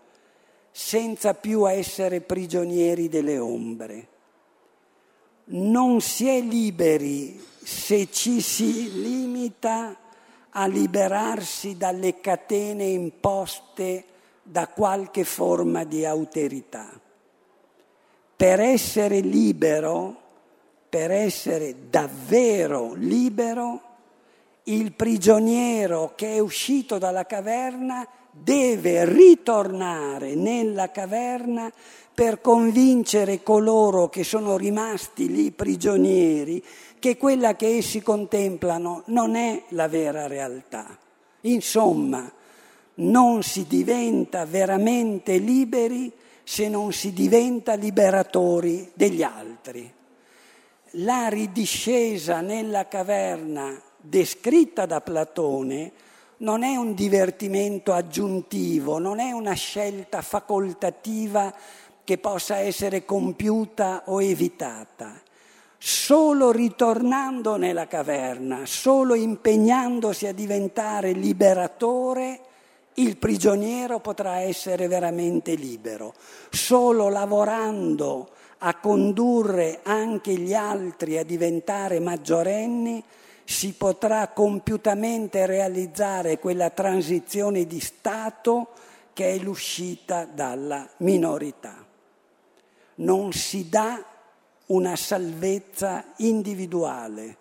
[0.71, 4.07] senza più essere prigionieri delle ombre.
[5.45, 9.95] Non si è liberi se ci si limita
[10.49, 14.05] a liberarsi dalle catene imposte
[14.43, 16.99] da qualche forma di alterità.
[18.35, 20.21] Per essere libero,
[20.89, 23.86] per essere davvero libero,
[24.67, 31.71] il prigioniero che è uscito dalla caverna deve ritornare nella caverna
[32.13, 36.63] per convincere coloro che sono rimasti lì prigionieri
[36.99, 40.97] che quella che essi contemplano non è la vera realtà.
[41.41, 42.29] Insomma,
[42.95, 46.11] non si diventa veramente liberi
[46.43, 49.93] se non si diventa liberatori degli altri.
[50.91, 55.91] La ridiscesa nella caverna descritta da Platone
[56.37, 61.53] non è un divertimento aggiuntivo, non è una scelta facoltativa
[62.03, 65.19] che possa essere compiuta o evitata.
[65.79, 72.41] Solo ritornando nella caverna, solo impegnandosi a diventare liberatore,
[72.95, 76.13] il prigioniero potrà essere veramente libero.
[76.49, 78.29] Solo lavorando
[78.59, 83.03] a condurre anche gli altri a diventare maggiorenni,
[83.49, 88.71] si potrà compiutamente realizzare quella transizione di Stato
[89.13, 91.85] che è l'uscita dalla minorità
[92.97, 94.03] non si dà
[94.67, 97.37] una salvezza individuale,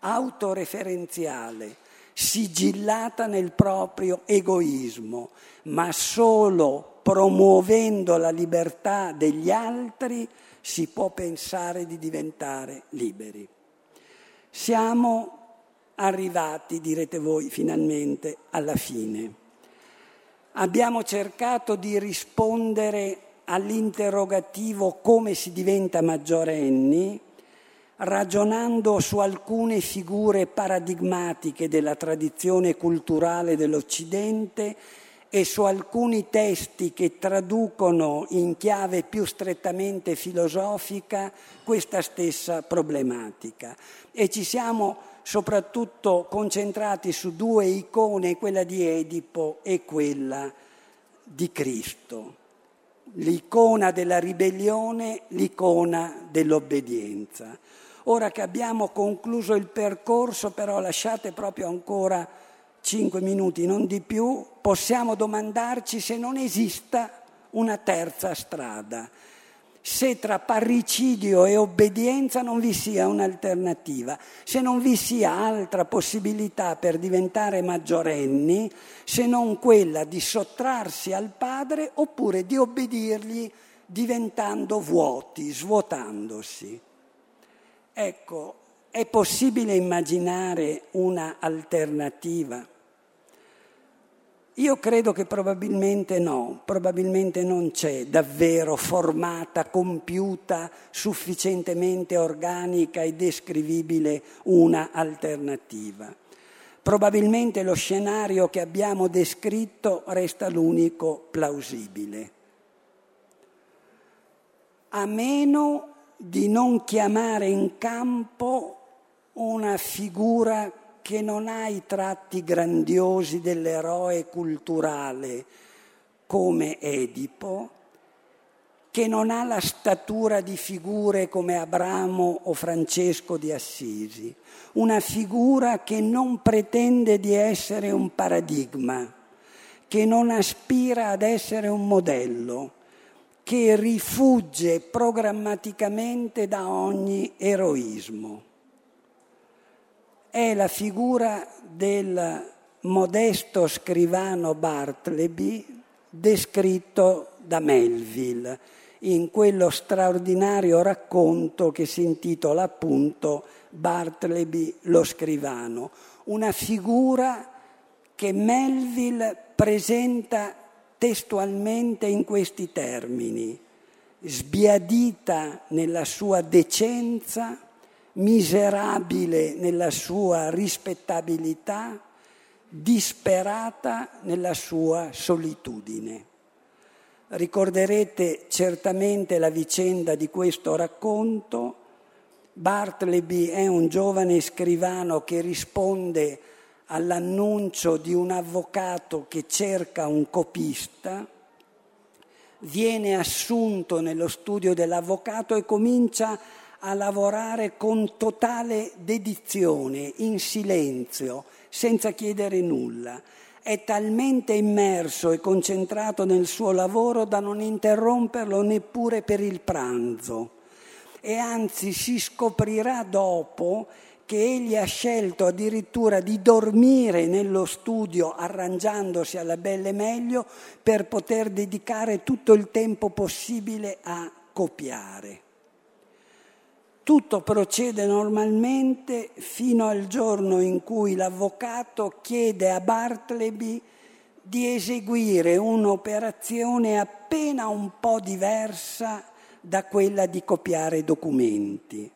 [0.00, 1.76] autoreferenziale,
[2.12, 5.30] sigillata nel proprio egoismo,
[5.64, 10.28] ma solo promuovendo la libertà degli altri
[10.60, 13.48] si può pensare di diventare liberi.
[14.50, 15.37] Siamo
[16.00, 19.46] arrivati, direte voi, finalmente alla fine.
[20.52, 27.20] Abbiamo cercato di rispondere all'interrogativo come si diventa maggiorenni,
[27.96, 34.76] ragionando su alcune figure paradigmatiche della tradizione culturale dell'Occidente
[35.30, 41.32] e su alcuni testi che traducono in chiave più strettamente filosofica
[41.64, 43.76] questa stessa problematica.
[44.12, 44.96] E ci siamo
[45.28, 50.50] soprattutto concentrati su due icone, quella di Edipo e quella
[51.22, 52.36] di Cristo
[53.12, 57.58] l'icona della ribellione, l'icona dell'obbedienza.
[58.04, 62.26] Ora che abbiamo concluso il percorso, però lasciate proprio ancora
[62.80, 69.10] cinque minuti, non di più, possiamo domandarci se non esista una terza strada
[69.90, 76.76] se tra parricidio e obbedienza non vi sia un'alternativa, se non vi sia altra possibilità
[76.76, 78.70] per diventare maggiorenni
[79.02, 83.50] se non quella di sottrarsi al padre oppure di obbedirgli
[83.86, 86.78] diventando vuoti, svuotandosi.
[87.94, 88.54] Ecco,
[88.90, 92.62] è possibile immaginare una alternativa?
[94.58, 104.20] Io credo che probabilmente no, probabilmente non c'è davvero formata, compiuta, sufficientemente organica e descrivibile
[104.44, 106.12] una alternativa.
[106.82, 112.30] Probabilmente lo scenario che abbiamo descritto resta l'unico plausibile.
[114.88, 118.78] A meno di non chiamare in campo
[119.34, 120.72] una figura
[121.08, 125.42] che non ha i tratti grandiosi dell'eroe culturale
[126.26, 127.70] come Edipo,
[128.90, 134.34] che non ha la statura di figure come Abramo o Francesco di Assisi,
[134.72, 139.10] una figura che non pretende di essere un paradigma,
[139.88, 142.72] che non aspira ad essere un modello,
[143.44, 148.47] che rifugge programmaticamente da ogni eroismo
[150.30, 152.46] è la figura del
[152.80, 158.58] modesto scrivano Bartleby descritto da Melville
[159.00, 165.90] in quello straordinario racconto che si intitola appunto Bartleby lo scrivano,
[166.24, 167.48] una figura
[168.14, 170.54] che Melville presenta
[170.98, 173.58] testualmente in questi termini,
[174.20, 177.67] sbiadita nella sua decenza,
[178.18, 182.00] miserabile nella sua rispettabilità,
[182.68, 186.24] disperata nella sua solitudine.
[187.28, 191.76] Ricorderete certamente la vicenda di questo racconto.
[192.52, 196.40] Bartleby è un giovane scrivano che risponde
[196.86, 201.26] all'annuncio di un avvocato che cerca un copista,
[202.60, 206.38] viene assunto nello studio dell'avvocato e comincia
[206.80, 213.20] a lavorare con totale dedizione, in silenzio, senza chiedere nulla
[213.68, 220.52] è talmente immerso e concentrato nel suo lavoro da non interromperlo neppure per il pranzo.
[221.20, 223.88] E anzi si scoprirà dopo
[224.24, 230.46] che egli ha scelto addirittura di dormire nello studio arrangiandosi alla belle meglio
[230.82, 235.47] per poter dedicare tutto il tempo possibile a copiare.
[237.08, 243.80] Tutto procede normalmente fino al giorno in cui l'avvocato chiede a Bartleby
[244.42, 249.24] di eseguire un'operazione appena un po' diversa
[249.58, 252.12] da quella di copiare documenti.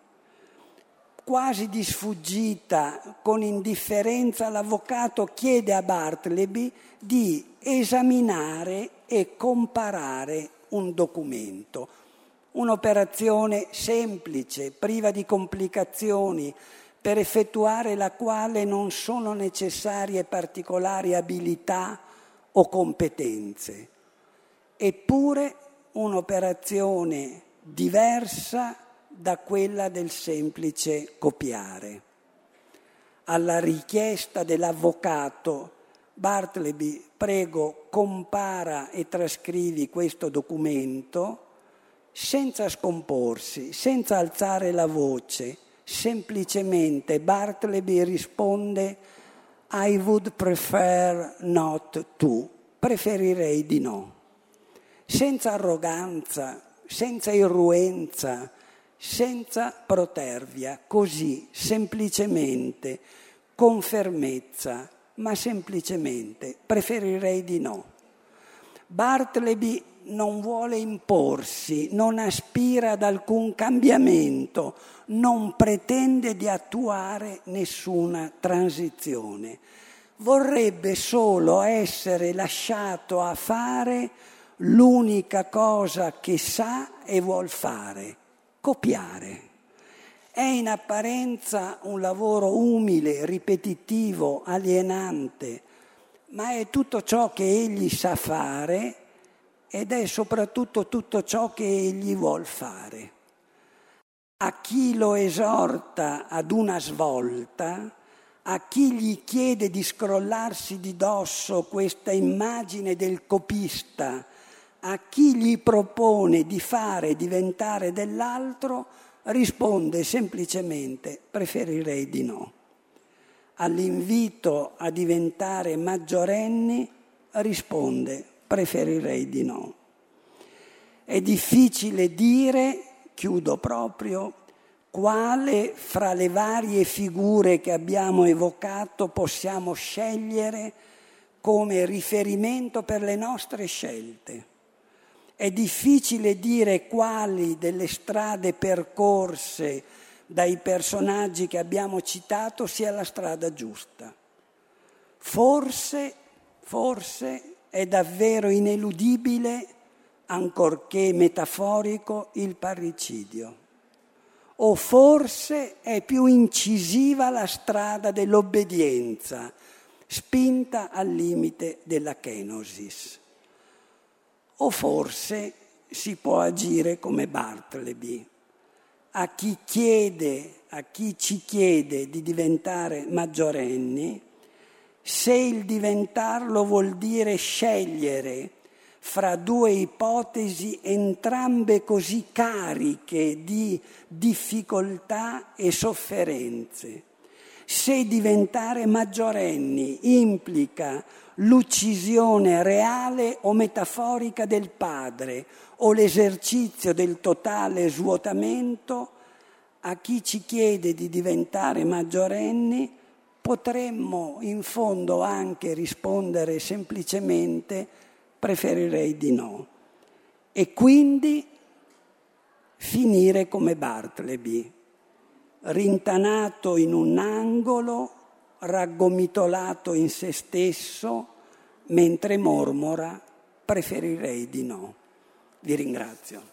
[1.25, 11.89] Quasi di sfuggita, con indifferenza, l'avvocato chiede a Bartleby di esaminare e comparare un documento
[12.53, 16.55] un'operazione semplice, priva di complicazioni,
[17.01, 21.99] per effettuare la quale non sono necessarie particolari abilità
[22.53, 23.89] o competenze.
[24.77, 25.57] Eppure
[25.93, 28.77] un'operazione diversa
[29.09, 32.03] da quella del semplice copiare.
[33.25, 35.81] Alla richiesta dell'avvocato
[36.15, 41.47] Bartleby, prego, compara e trascrivi questo documento
[42.13, 48.97] senza scomporsi, senza alzare la voce, semplicemente Bartleby risponde
[49.73, 52.49] I would prefer not to,
[52.79, 54.13] preferirei di no,
[55.07, 58.53] senza arroganza, senza irruenza,
[58.99, 63.01] senza protervia, così, semplicemente,
[63.55, 67.85] con fermezza, ma semplicemente, preferirei di no.
[68.87, 74.75] Bartleby non vuole imporsi, non aspira ad alcun cambiamento,
[75.07, 79.59] non pretende di attuare nessuna transizione.
[80.17, 84.11] Vorrebbe solo essere lasciato a fare
[84.57, 88.17] l'unica cosa che sa e vuol fare,
[88.61, 89.51] copiare.
[90.31, 95.63] È in apparenza un lavoro umile, ripetitivo, alienante,
[96.29, 99.02] ma è tutto ciò che egli sa fare
[99.75, 103.11] ed è soprattutto tutto ciò che egli vuol fare.
[104.37, 107.91] A chi lo esorta ad una svolta,
[108.43, 114.27] a chi gli chiede di scrollarsi di dosso questa immagine del copista,
[114.81, 118.87] a chi gli propone di fare diventare dell'altro,
[119.23, 122.53] risponde semplicemente preferirei di no.
[123.55, 126.91] All'invito a diventare maggiorenni
[127.31, 129.75] risponde preferirei di no.
[131.07, 132.83] È difficile dire,
[133.15, 134.35] chiudo proprio,
[134.91, 140.75] quale fra le varie figure che abbiamo evocato possiamo scegliere
[141.41, 144.47] come riferimento per le nostre scelte.
[145.35, 149.83] È difficile dire quali delle strade percorse
[150.27, 154.15] dai personaggi che abbiamo citato sia la strada giusta.
[155.17, 156.15] Forse,
[156.61, 159.67] forse è davvero ineludibile,
[160.27, 163.57] ancorché metaforico, il parricidio.
[164.57, 169.51] O forse è più incisiva la strada dell'obbedienza,
[170.07, 173.19] spinta al limite della kenosis.
[174.59, 175.55] O forse
[175.89, 178.29] si può agire come Bartleby.
[179.13, 184.21] A chi chiede, a chi ci chiede di diventare maggiorenni,
[185.03, 188.51] se il diventarlo vuol dire scegliere
[189.05, 197.03] fra due ipotesi entrambe così cariche di difficoltà e sofferenze,
[197.65, 201.05] Se diventare maggiorenni implica
[201.37, 205.47] l'uccisione reale o metaforica del padre
[205.79, 209.11] o l'esercizio del totale svuotamento,
[209.81, 213.01] a chi ci chiede di diventare maggiorenni
[213.43, 217.87] potremmo in fondo anche rispondere semplicemente
[218.39, 219.67] preferirei di no
[220.53, 221.47] e quindi
[222.77, 224.71] finire come Bartleby,
[225.61, 228.11] rintanato in un angolo,
[228.59, 231.29] raggomitolato in se stesso,
[231.87, 233.21] mentre mormora
[233.65, 234.95] preferirei di no.
[235.61, 236.52] Vi ringrazio.